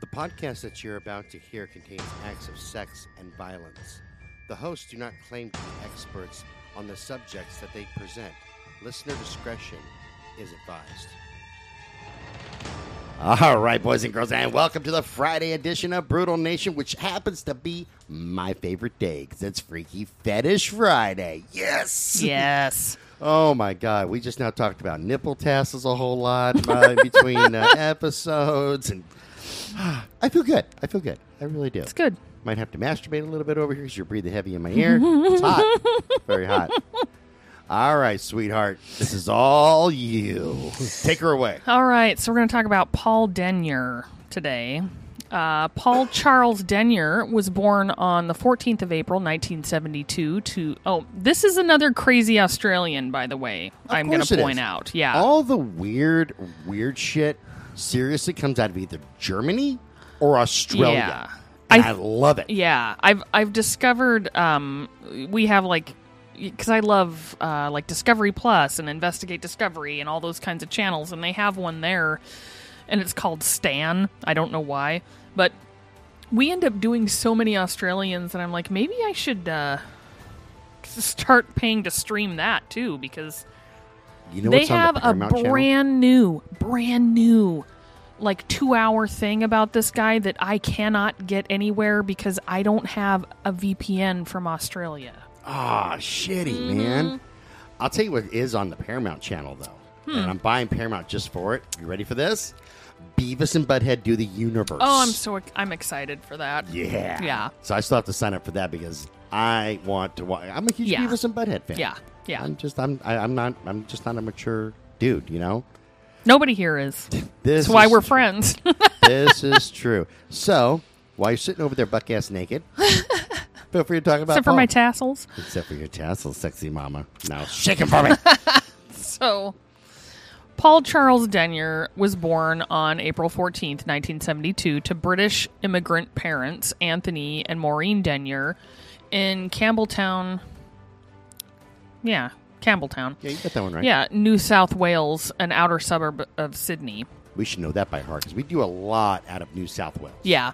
The 0.00 0.06
podcast 0.06 0.62
that 0.62 0.82
you're 0.82 0.96
about 0.96 1.28
to 1.28 1.38
hear 1.38 1.66
contains 1.66 2.02
acts 2.24 2.48
of 2.48 2.58
sex 2.58 3.06
and 3.18 3.34
violence. 3.36 4.00
The 4.48 4.54
hosts 4.54 4.90
do 4.90 4.96
not 4.96 5.12
claim 5.28 5.50
to 5.50 5.58
be 5.58 5.66
experts 5.84 6.42
on 6.74 6.86
the 6.86 6.96
subjects 6.96 7.58
that 7.58 7.68
they 7.74 7.86
present. 7.98 8.32
Listener 8.82 9.14
discretion 9.16 9.76
is 10.40 10.52
advised. 10.52 11.08
All 13.20 13.58
right, 13.58 13.82
boys 13.82 14.02
and 14.04 14.14
girls, 14.14 14.32
and 14.32 14.50
welcome 14.54 14.82
to 14.84 14.90
the 14.90 15.02
Friday 15.02 15.52
edition 15.52 15.92
of 15.92 16.08
Brutal 16.08 16.38
Nation, 16.38 16.74
which 16.74 16.94
happens 16.94 17.42
to 17.42 17.52
be 17.52 17.86
my 18.08 18.54
favorite 18.54 18.98
day 18.98 19.26
because 19.26 19.42
it's 19.42 19.60
Freaky 19.60 20.06
Fetish 20.24 20.70
Friday. 20.70 21.44
Yes! 21.52 22.22
Yes. 22.22 22.96
Oh 23.22 23.54
my 23.54 23.74
God, 23.74 24.08
we 24.08 24.18
just 24.18 24.40
now 24.40 24.48
talked 24.48 24.80
about 24.80 24.98
nipple 24.98 25.34
tassels 25.34 25.84
a 25.84 25.94
whole 25.94 26.18
lot 26.18 26.66
uh, 26.66 26.94
between 27.02 27.54
uh, 27.54 27.68
episodes, 27.76 28.90
and 28.90 29.04
I 30.22 30.28
feel 30.28 30.42
good. 30.42 30.64
I 30.82 30.86
feel 30.86 31.00
good. 31.00 31.18
I 31.40 31.44
really 31.44 31.70
do. 31.70 31.80
It's 31.80 31.92
good. 31.92 32.16
Might 32.44 32.58
have 32.58 32.70
to 32.72 32.78
masturbate 32.78 33.22
a 33.22 33.26
little 33.26 33.44
bit 33.44 33.58
over 33.58 33.74
here 33.74 33.82
because 33.84 33.96
you're 33.96 34.06
breathing 34.06 34.32
heavy 34.32 34.54
in 34.54 34.62
my 34.62 34.70
ear. 34.70 34.98
it's 35.02 35.42
hot, 35.42 35.80
very 36.26 36.46
hot. 36.46 36.70
All 37.68 37.98
right, 37.98 38.20
sweetheart, 38.20 38.78
this 38.98 39.12
is 39.12 39.28
all 39.28 39.90
you. 39.90 40.72
Take 41.02 41.18
her 41.18 41.30
away. 41.30 41.58
All 41.66 41.84
right, 41.84 42.18
so 42.18 42.32
we're 42.32 42.38
going 42.38 42.48
to 42.48 42.52
talk 42.52 42.66
about 42.66 42.92
Paul 42.92 43.28
Denyer 43.28 44.06
today. 44.30 44.82
Uh, 45.30 45.68
Paul 45.68 46.06
Charles 46.08 46.62
Denyer 46.64 47.24
was 47.24 47.50
born 47.50 47.90
on 47.92 48.26
the 48.26 48.34
14th 48.34 48.82
of 48.82 48.90
April, 48.90 49.20
1972. 49.20 50.40
To 50.40 50.76
oh, 50.84 51.06
this 51.16 51.44
is 51.44 51.56
another 51.56 51.92
crazy 51.92 52.40
Australian, 52.40 53.12
by 53.12 53.28
the 53.28 53.36
way. 53.36 53.70
I'm 53.88 54.08
going 54.08 54.22
to 54.22 54.36
point 54.36 54.58
is. 54.58 54.62
out. 54.62 54.90
Yeah, 54.92 55.20
All 55.20 55.44
the 55.44 55.56
weird, 55.56 56.34
weird 56.66 56.98
shit 56.98 57.38
seriously 57.80 58.32
comes 58.32 58.58
out 58.58 58.70
of 58.70 58.78
either 58.78 58.98
Germany 59.18 59.78
or 60.20 60.38
Australia. 60.38 60.92
Yeah. 60.92 61.26
And 61.70 61.82
I- 61.84 61.88
I 61.88 61.92
love 61.92 62.38
it. 62.38 62.50
Yeah, 62.50 62.94
I've 63.00 63.22
I've 63.32 63.52
discovered 63.52 64.34
um 64.36 64.88
we 65.30 65.46
have 65.46 65.64
like 65.64 65.94
because 66.38 66.68
I 66.70 66.80
love 66.80 67.36
uh, 67.40 67.70
like 67.70 67.86
Discovery 67.86 68.32
Plus 68.32 68.78
and 68.78 68.88
Investigate 68.88 69.42
Discovery 69.42 70.00
and 70.00 70.08
all 70.08 70.20
those 70.20 70.40
kinds 70.40 70.62
of 70.62 70.70
channels, 70.70 71.12
and 71.12 71.22
they 71.22 71.32
have 71.32 71.58
one 71.58 71.82
there, 71.82 72.18
and 72.88 72.98
it's 73.00 73.12
called 73.12 73.42
Stan. 73.42 74.08
I 74.24 74.32
don't 74.32 74.50
know 74.50 74.60
why, 74.60 75.02
but 75.36 75.52
we 76.32 76.50
end 76.50 76.64
up 76.64 76.80
doing 76.80 77.08
so 77.08 77.34
many 77.34 77.58
Australians, 77.58 78.34
and 78.34 78.40
I'm 78.42 78.52
like, 78.52 78.70
maybe 78.70 78.94
I 79.04 79.12
should 79.12 79.50
uh, 79.50 79.78
start 80.84 81.54
paying 81.54 81.82
to 81.84 81.90
stream 81.90 82.36
that 82.36 82.68
too 82.70 82.96
because 82.98 83.44
You 84.32 84.42
know 84.42 84.50
they 84.50 84.58
what's 84.60 84.70
on 84.70 84.78
have 84.78 84.94
the 84.94 85.00
a 85.00 85.02
Paramount 85.02 85.32
channel? 85.36 85.50
brand 85.52 86.00
new, 86.00 86.42
brand 86.58 87.14
new, 87.14 87.64
like 88.18 88.46
two 88.48 88.74
hour 88.74 89.06
thing 89.08 89.42
about 89.42 89.72
this 89.72 89.90
guy 89.90 90.18
that 90.20 90.36
I 90.38 90.58
cannot 90.58 91.26
get 91.26 91.46
anywhere 91.50 92.02
because 92.02 92.38
I 92.46 92.62
don't 92.62 92.86
have 92.86 93.24
a 93.44 93.52
VPN 93.52 94.26
from 94.26 94.46
Australia. 94.46 95.14
Ah, 95.44 95.96
shitty, 95.98 96.52
Mm-hmm. 96.54 96.76
man. 96.78 97.20
I'll 97.80 97.90
tell 97.90 98.04
you 98.04 98.12
what 98.12 98.32
is 98.32 98.54
on 98.54 98.68
the 98.70 98.76
Paramount 98.76 99.22
channel, 99.22 99.56
though. 99.58 100.12
Hmm. 100.12 100.18
And 100.18 100.30
I'm 100.30 100.36
buying 100.38 100.68
Paramount 100.68 101.08
just 101.08 101.30
for 101.30 101.54
it. 101.54 101.62
You 101.80 101.86
ready 101.86 102.04
for 102.04 102.14
this? 102.14 102.52
Beavis 103.16 103.56
and 103.56 103.66
Butthead 103.66 104.02
do 104.02 104.16
the 104.16 104.26
universe. 104.26 104.78
Oh, 104.82 105.02
I'm 105.02 105.08
so 105.08 105.40
I'm 105.56 105.72
excited 105.72 106.22
for 106.22 106.36
that. 106.36 106.68
Yeah. 106.68 107.22
Yeah. 107.22 107.48
So 107.62 107.74
I 107.74 107.80
still 107.80 107.96
have 107.96 108.04
to 108.04 108.12
sign 108.12 108.34
up 108.34 108.44
for 108.44 108.50
that 108.52 108.70
because 108.70 109.08
I 109.32 109.78
want 109.86 110.16
to 110.16 110.24
watch. 110.26 110.48
I'm 110.52 110.68
a 110.68 110.72
huge 110.72 110.90
Yeah. 110.90 111.06
Beavis 111.06 111.24
and 111.24 111.34
Butthead 111.34 111.62
fan. 111.62 111.78
Yeah, 111.78 111.94
yeah. 112.30 112.42
I'm 112.42 112.56
just, 112.56 112.78
I'm, 112.78 113.00
I, 113.04 113.16
I'm 113.16 113.34
not, 113.34 113.54
I'm 113.66 113.86
just 113.86 114.06
not 114.06 114.16
a 114.16 114.22
mature 114.22 114.72
dude, 114.98 115.28
you 115.28 115.38
know? 115.38 115.64
Nobody 116.24 116.54
here 116.54 116.78
is. 116.78 117.08
This 117.42 117.64
That's 117.64 117.74
why 117.74 117.86
is 117.86 117.90
we're 117.90 118.02
friends. 118.02 118.54
this 119.02 119.42
is 119.42 119.70
true. 119.70 120.06
So, 120.28 120.82
while 121.16 121.30
you're 121.30 121.38
sitting 121.38 121.64
over 121.64 121.74
there 121.74 121.86
buck 121.86 122.10
ass 122.10 122.30
naked, 122.30 122.62
feel 123.72 123.82
free 123.84 123.98
to 123.98 124.04
talk 124.04 124.20
about 124.20 124.34
Except 124.34 124.44
for 124.44 124.52
my 124.52 124.66
tassels. 124.66 125.26
Except 125.38 125.66
for 125.66 125.72
your 125.72 125.88
tassels, 125.88 126.36
sexy 126.36 126.68
mama. 126.68 127.06
Now, 127.30 127.44
shake 127.46 127.78
shake 127.78 127.80
'em 127.80 127.88
for 127.88 128.02
me. 128.02 128.60
So, 128.92 129.54
Paul 130.58 130.82
Charles 130.82 131.28
Denyer 131.28 131.88
was 131.96 132.14
born 132.14 132.62
on 132.68 133.00
April 133.00 133.30
14th, 133.30 133.86
1972, 133.86 134.80
to 134.80 134.94
British 134.94 135.48
immigrant 135.62 136.14
parents, 136.14 136.74
Anthony 136.82 137.46
and 137.46 137.58
Maureen 137.58 138.02
Denyer, 138.02 138.56
in 139.10 139.48
Campbelltown. 139.48 140.40
Yeah, 142.02 142.30
Campbelltown. 142.60 143.16
yeah, 143.20 143.30
you 143.30 143.36
got 143.38 143.52
that 143.52 143.62
one 143.62 143.72
right. 143.72 143.84
Yeah, 143.84 144.06
New 144.10 144.38
South 144.38 144.74
Wales, 144.74 145.32
an 145.38 145.52
outer 145.52 145.78
suburb 145.78 146.26
of 146.36 146.56
Sydney. 146.56 147.06
We 147.36 147.44
should 147.44 147.60
know 147.60 147.72
that 147.72 147.90
by 147.90 148.00
heart 148.00 148.22
because 148.22 148.34
we 148.34 148.42
do 148.42 148.62
a 148.62 148.66
lot 148.66 149.24
out 149.28 149.42
of 149.42 149.54
New 149.54 149.66
South 149.66 150.00
Wales. 150.00 150.16
Yeah. 150.22 150.52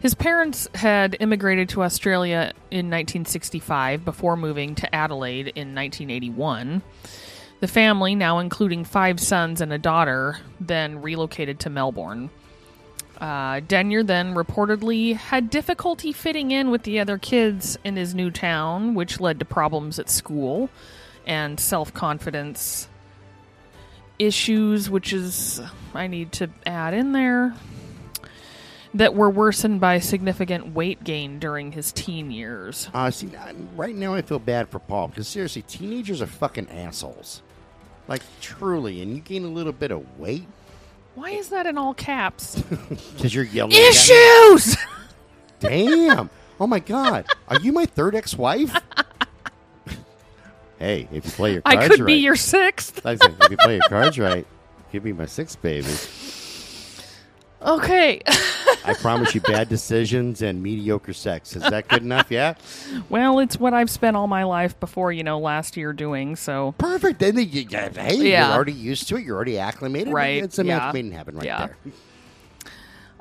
His 0.00 0.14
parents 0.14 0.68
had 0.74 1.16
immigrated 1.20 1.70
to 1.70 1.82
Australia 1.82 2.52
in 2.70 2.90
1965 2.90 4.04
before 4.04 4.36
moving 4.36 4.74
to 4.74 4.94
Adelaide 4.94 5.48
in 5.48 5.74
1981. 5.74 6.82
The 7.60 7.68
family, 7.68 8.14
now 8.14 8.40
including 8.40 8.84
five 8.84 9.18
sons 9.18 9.62
and 9.62 9.72
a 9.72 9.78
daughter, 9.78 10.36
then 10.60 11.00
relocated 11.00 11.60
to 11.60 11.70
Melbourne. 11.70 12.28
Uh, 13.20 13.60
Denyer 13.60 14.02
then 14.02 14.34
reportedly 14.34 15.16
had 15.16 15.50
difficulty 15.50 16.12
fitting 16.12 16.50
in 16.50 16.70
with 16.70 16.82
the 16.82 16.98
other 16.98 17.18
kids 17.18 17.78
in 17.84 17.96
his 17.96 18.14
new 18.14 18.30
town, 18.30 18.94
which 18.94 19.20
led 19.20 19.38
to 19.38 19.44
problems 19.44 19.98
at 19.98 20.10
school 20.10 20.68
and 21.26 21.58
self 21.58 21.94
confidence 21.94 22.88
issues, 24.18 24.90
which 24.90 25.12
is, 25.12 25.60
I 25.92 26.06
need 26.06 26.32
to 26.32 26.50
add 26.66 26.94
in 26.94 27.12
there, 27.12 27.54
that 28.94 29.14
were 29.14 29.30
worsened 29.30 29.80
by 29.80 29.98
significant 29.98 30.74
weight 30.74 31.02
gain 31.02 31.38
during 31.38 31.72
his 31.72 31.92
teen 31.92 32.30
years. 32.30 32.88
Uh, 32.94 33.10
see, 33.10 33.30
right 33.76 33.94
now 33.94 34.14
I 34.14 34.22
feel 34.22 34.38
bad 34.38 34.68
for 34.68 34.78
Paul 34.78 35.08
because 35.08 35.28
seriously, 35.28 35.62
teenagers 35.62 36.22
are 36.22 36.26
fucking 36.26 36.70
assholes. 36.70 37.42
Like, 38.06 38.22
truly. 38.40 39.00
And 39.00 39.14
you 39.14 39.20
gain 39.20 39.44
a 39.44 39.48
little 39.48 39.72
bit 39.72 39.90
of 39.90 40.18
weight 40.18 40.46
Why 41.14 41.30
is 41.30 41.50
that 41.50 41.66
in 41.66 41.78
all 41.78 41.94
caps? 41.94 42.60
because 43.16 43.34
you're 43.34 43.44
yelling. 43.44 43.72
Issues! 43.72 44.76
Damn. 45.60 46.30
Oh 46.58 46.66
my 46.66 46.80
God. 46.80 47.26
Are 47.48 47.60
you 47.60 47.72
my 47.72 47.86
third 47.86 48.14
ex 48.14 48.36
wife? 48.36 48.74
hey, 50.78 51.08
if 51.12 51.24
you 51.24 51.30
play 51.30 51.52
your 51.52 51.62
cards 51.62 51.78
I 51.78 51.88
could 51.88 52.00
right. 52.00 52.06
be 52.06 52.14
your 52.14 52.36
sixth. 52.36 53.04
I 53.06 53.16
said, 53.16 53.34
if 53.40 53.50
you 53.50 53.56
play 53.56 53.74
your 53.74 53.88
cards 53.88 54.18
right, 54.18 54.46
you 54.46 54.84
could 54.92 55.04
be 55.04 55.12
my 55.12 55.26
sixth 55.26 55.60
baby. 55.62 55.88
Okay. 57.64 58.20
I 58.84 58.92
promise 59.00 59.34
you 59.34 59.40
bad 59.40 59.68
decisions 59.70 60.42
and 60.42 60.62
mediocre 60.62 61.14
sex. 61.14 61.56
Is 61.56 61.62
that 61.62 61.88
good 61.88 62.02
enough? 62.08 62.30
Yeah? 62.30 62.54
well, 63.08 63.38
it's 63.38 63.58
what 63.58 63.72
I've 63.72 63.88
spent 63.90 64.16
all 64.16 64.26
my 64.26 64.44
life 64.44 64.78
before, 64.80 65.12
you 65.12 65.22
know, 65.24 65.38
last 65.38 65.76
year 65.76 65.92
doing, 65.94 66.36
so. 66.36 66.74
Perfect. 66.78 67.20
Then 67.20 67.36
you, 67.38 67.44
you, 67.44 67.66
hey, 67.70 68.16
Yeah. 68.16 68.46
you're 68.48 68.54
already 68.56 68.72
used 68.72 69.08
to 69.08 69.16
it. 69.16 69.24
You're 69.24 69.36
already 69.36 69.58
acclimated. 69.58 70.12
Right, 70.12 70.42
It's 70.44 70.58
a 70.58 70.64
match 70.64 70.82
yeah. 70.82 70.92
made 70.92 71.06
in 71.06 71.12
heaven 71.12 71.36
right 71.36 71.44
Yeah. 71.46 71.66
there. 71.66 71.76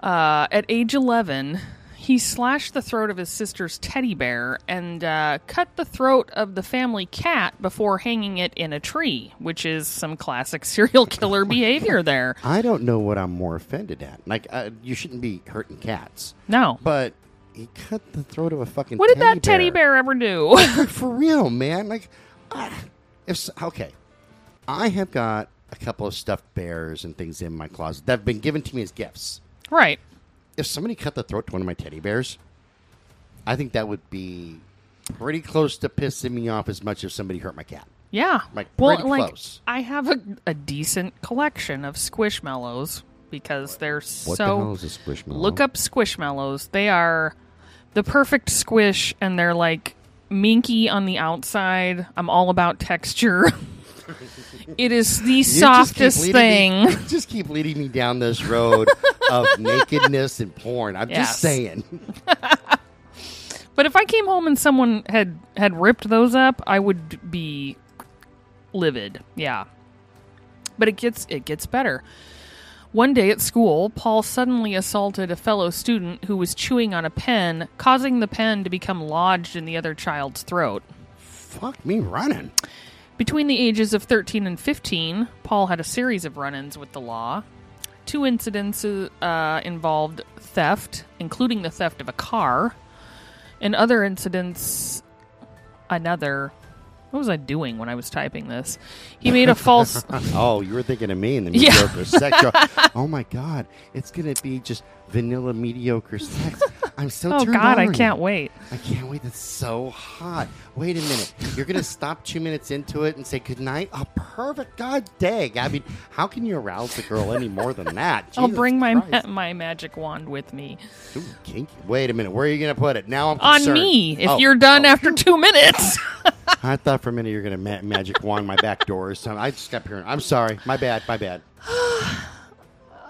Uh, 0.02 0.48
at 0.52 0.66
age 0.68 0.94
11, 0.94 1.60
he 2.04 2.18
slashed 2.20 2.74
the 2.74 2.82
throat 2.82 3.10
of 3.10 3.16
his 3.16 3.30
sister's 3.30 3.78
teddy 3.78 4.14
bear 4.14 4.60
and 4.68 5.06
uh, 5.06 5.40
cut 5.48 5.70
the 5.78 5.86
throat 5.86 6.30
of 6.34 6.54
the 6.54 6.62
family 6.62 7.06
cat 7.06 7.54
before 7.62 7.98
hanging 7.98 8.40
it 8.40 8.54
in 8.58 8.74
a 8.74 8.80
tree, 8.82 9.34
which 9.40 9.66
is 9.66 9.88
some 9.88 10.18
classic 10.18 10.66
serial 10.76 11.06
killer 11.06 11.46
behavior 11.46 12.04
there. 12.04 12.36
I 12.44 12.62
don't 12.62 12.84
know 12.84 13.00
what 13.00 13.18
I'm 13.18 13.32
more 13.32 13.56
offended 13.56 14.04
at. 14.04 14.20
Like, 14.26 14.48
uh, 14.50 14.72
you 14.84 14.96
shouldn't 14.96 15.22
be 15.22 15.42
hurting 15.48 15.78
cats. 15.78 16.36
No. 16.50 16.78
But 16.84 17.14
he 17.54 17.70
cut 17.88 18.02
the 18.12 18.24
throat 18.24 18.52
of 18.52 18.60
a 18.60 18.66
fucking 18.66 18.98
What 18.98 19.08
did 19.08 19.20
teddy 19.20 19.36
that 19.36 19.44
teddy 19.44 19.70
bear 19.70 19.96
ever 19.96 20.14
do? 20.14 20.58
For 20.90 21.10
real, 21.10 21.50
man. 21.50 21.88
Like, 21.88 22.10
ah, 22.52 22.70
if 23.28 23.38
s- 23.38 23.50
okay, 23.62 23.94
I 24.68 24.90
have 24.90 25.10
got 25.10 25.48
a 25.72 25.78
couple 25.78 26.06
of 26.06 26.14
stuffed 26.14 26.54
bears 26.54 27.06
and 27.06 27.18
things 27.18 27.42
in 27.42 27.56
my 27.56 27.70
closet 27.70 28.06
that 28.08 28.20
have 28.20 28.26
been 28.26 28.40
given 28.40 28.62
to 28.64 28.76
me 28.76 28.82
as 28.82 28.92
gifts. 28.92 29.40
right. 29.70 30.02
If 30.58 30.66
somebody 30.68 30.96
cut 30.96 31.16
the 31.16 31.24
throat 31.24 31.48
to 31.48 31.54
one 31.54 31.62
of 31.62 31.66
my 31.66 31.74
teddy 31.74 32.00
bears, 32.00 32.38
I 33.46 33.56
think 33.56 33.74
that 33.74 33.88
would 33.88 34.08
be 34.10 34.60
pretty 35.18 35.42
close 35.42 35.78
to 35.80 35.90
pissing 35.90 36.32
me 36.32 36.50
off 36.50 36.70
as 36.70 36.84
much 36.84 37.04
as 37.04 37.14
somebody 37.14 37.40
hurt 37.40 37.56
my 37.56 37.64
cat. 37.64 37.88
Yeah. 38.12 38.42
Like, 38.54 38.68
well, 38.78 39.08
like 39.08 39.26
close. 39.30 39.62
I 39.68 39.82
have 39.82 40.10
a, 40.10 40.20
a 40.46 40.54
decent 40.54 41.20
collection 41.22 41.84
of 41.84 41.96
squishmallows 41.96 43.02
because 43.32 43.78
they're 43.78 43.96
What 43.96 44.04
so. 44.04 44.36
the 44.36 44.46
hell 44.46 44.74
is 44.74 44.84
a 44.84 44.88
squishmallow? 45.00 45.24
Look 45.42 45.60
up 45.60 45.74
squishmallows. 45.74 46.70
They 46.72 46.90
are 46.90 47.36
the 47.96 48.04
perfect 48.04 48.50
squish, 48.52 49.16
and 49.20 49.38
they're 49.40 49.56
like 49.56 49.96
minky 50.30 50.88
on 50.88 51.06
the 51.06 51.18
outside. 51.18 52.06
I'm 52.16 52.30
all 52.30 52.50
about 52.52 52.80
texture. 52.80 53.48
it 54.78 54.92
is 54.92 55.22
the 55.22 55.34
You 55.34 55.44
softest 55.44 56.22
leading 56.22 56.34
thing. 56.34 56.86
Me, 56.86 56.96
just 57.08 57.30
keep 57.30 57.50
leading 57.50 57.78
me 57.80 57.88
down 57.88 58.20
this 58.20 58.44
road 58.44 58.90
of 59.32 59.48
nakedness 59.60 60.40
and 60.40 60.54
porn. 60.56 60.96
I'm 60.96 61.10
Yes. 61.10 61.28
just 61.30 61.40
saying. 61.40 61.84
But 63.76 63.88
if 63.88 63.96
I 63.96 64.06
came 64.06 64.28
home 64.28 64.46
and 64.46 64.58
someone 64.58 65.02
had 65.10 65.40
had 65.58 65.74
ripped 65.80 66.08
those 66.08 66.36
up, 66.36 66.62
I 66.68 66.78
would 66.80 67.32
be 67.32 67.76
livid. 68.72 69.24
Yeah. 69.36 69.66
But 70.78 70.90
it 70.90 70.92
gets 70.96 71.26
it 71.28 71.44
gets 71.46 71.66
better. 71.66 72.04
One 72.92 73.16
day 73.16 73.32
at 73.32 73.42
school, 73.42 73.90
Paul 73.90 74.22
suddenly 74.22 74.76
assaulted 74.76 75.32
a 75.32 75.36
fellow 75.36 75.72
student 75.72 76.26
who 76.26 76.38
was 76.38 76.54
chewing 76.54 76.94
on 76.94 77.04
a 77.04 77.10
pen, 77.10 77.68
causing 77.80 78.20
the 78.20 78.28
pen 78.28 78.64
to 78.64 78.70
become 78.70 79.02
lodged 79.02 79.56
in 79.56 79.66
the 79.66 79.76
other 79.76 79.96
child's 79.96 80.44
throat. 80.44 80.84
Fuck 81.18 81.84
me 81.84 81.98
running. 82.00 82.52
Between 83.18 83.48
the 83.48 83.58
ages 83.58 83.94
of 83.94 84.04
13 84.04 84.48
and 84.48 84.60
15, 84.60 85.28
Paul 85.44 85.68
had 85.68 85.80
a 85.80 85.84
series 85.84 86.26
of 86.26 86.38
run 86.38 86.56
ins 86.56 86.78
with 86.78 86.92
the 86.94 87.02
law. 87.02 87.44
Two 88.06 88.26
incidents 88.26 88.84
uh, 88.84 89.62
involved 89.64 90.22
theft, 90.38 91.06
including 91.20 91.62
the 91.62 91.70
theft 91.70 92.02
of 92.02 92.10
a 92.10 92.14
car, 92.14 92.76
and 93.62 93.76
other 93.76 94.04
incidents, 94.04 95.04
another. 95.90 96.52
What 97.12 97.20
was 97.20 97.30
I 97.30 97.38
doing 97.38 97.78
when 97.78 97.90
I 97.90 97.96
was 97.96 98.10
typing 98.10 98.48
this? 98.48 98.80
He 99.20 99.30
made 99.30 99.48
a 99.48 99.54
false. 99.56 100.04
Oh, 100.34 100.62
you 100.62 100.74
were 100.74 100.82
thinking 100.82 101.12
of 101.12 101.18
me 101.18 101.38
in 101.38 101.46
the 101.46 101.52
Yeah. 101.52 101.70
mediocre 101.70 102.06
sex 102.06 102.40
show. 102.42 102.52
Oh 102.96 103.08
my 103.08 103.22
god, 103.24 103.68
it's 103.94 104.10
gonna 104.10 104.34
be 104.42 104.58
just 104.60 104.84
vanilla 105.14 105.54
mediocre 105.54 106.18
sex. 106.18 106.62
I'm 106.98 107.10
so 107.10 107.34
oh, 107.34 107.40
turned 107.44 107.54
God, 107.54 107.80
I 107.80 107.88
can't 107.88 108.20
wait. 108.20 108.52
I 108.72 108.78
can't 108.78 109.08
wait. 109.10 109.24
That's 109.24 109.38
so 109.38 109.90
hot. 109.92 110.48
Wait 110.76 110.98
a 110.98 111.02
minute. 111.02 111.34
You're 111.56 111.66
gonna 111.66 111.84
stop 111.84 112.24
two 112.24 112.40
minutes 112.40 112.72
into 112.72 113.04
it 113.04 113.16
and 113.16 113.26
say 113.26 113.40
goodnight? 113.40 113.90
Oh, 113.94 114.06
perfect. 114.16 114.78
God 114.78 115.10
dang. 115.20 115.58
I 115.58 115.70
mean, 115.70 115.84
how 116.12 116.28
can 116.28 116.46
you 116.46 116.58
arouse 116.58 116.96
the 116.96 117.02
girl 117.04 117.34
any 117.34 117.48
more 117.48 117.74
than 117.74 117.96
that? 117.96 118.34
I'll 118.38 118.48
Jesus 118.48 118.58
bring 118.58 118.80
my 118.80 118.96
ma- 118.96 119.02
Christ. 119.02 119.28
my 119.28 119.54
magic 119.54 119.98
wand 119.98 120.30
with 120.30 120.54
me. 120.54 120.78
Ooh, 121.16 121.24
kinky. 121.44 121.74
Wait 121.88 122.10
a 122.10 122.14
minute. 122.14 122.32
Where 122.32 122.46
are 122.46 122.50
you 122.50 122.60
gonna 122.60 122.76
put 122.76 122.96
it? 122.96 123.08
Now 123.08 123.32
I'm 123.32 123.40
On 123.40 123.56
concerned. 123.58 123.80
me, 123.80 124.18
if 124.18 124.30
Oh, 124.30 124.38
you're 124.38 124.56
done 124.56 124.86
oh, 124.86 124.90
after 124.90 125.12
two 125.12 125.38
minutes. 125.38 126.00
I 126.64 126.76
thought 126.76 127.02
for 127.02 127.10
a 127.10 127.14
minute 127.14 127.30
you 127.30 127.38
were 127.38 127.44
gonna 127.44 127.58
ma- 127.58 127.82
magic 127.82 128.24
wand 128.24 128.48
my 128.48 128.56
back 128.58 128.86
door 128.86 129.10
or 129.10 129.16
something. 129.16 129.40
I 129.40 129.52
just 129.52 129.70
kept 129.70 129.88
hearing. 129.88 130.06
I'm 130.06 130.20
sorry. 130.20 130.60
My 130.66 130.78
bad. 130.78 131.04
My 131.08 131.18
bad. 131.18 131.42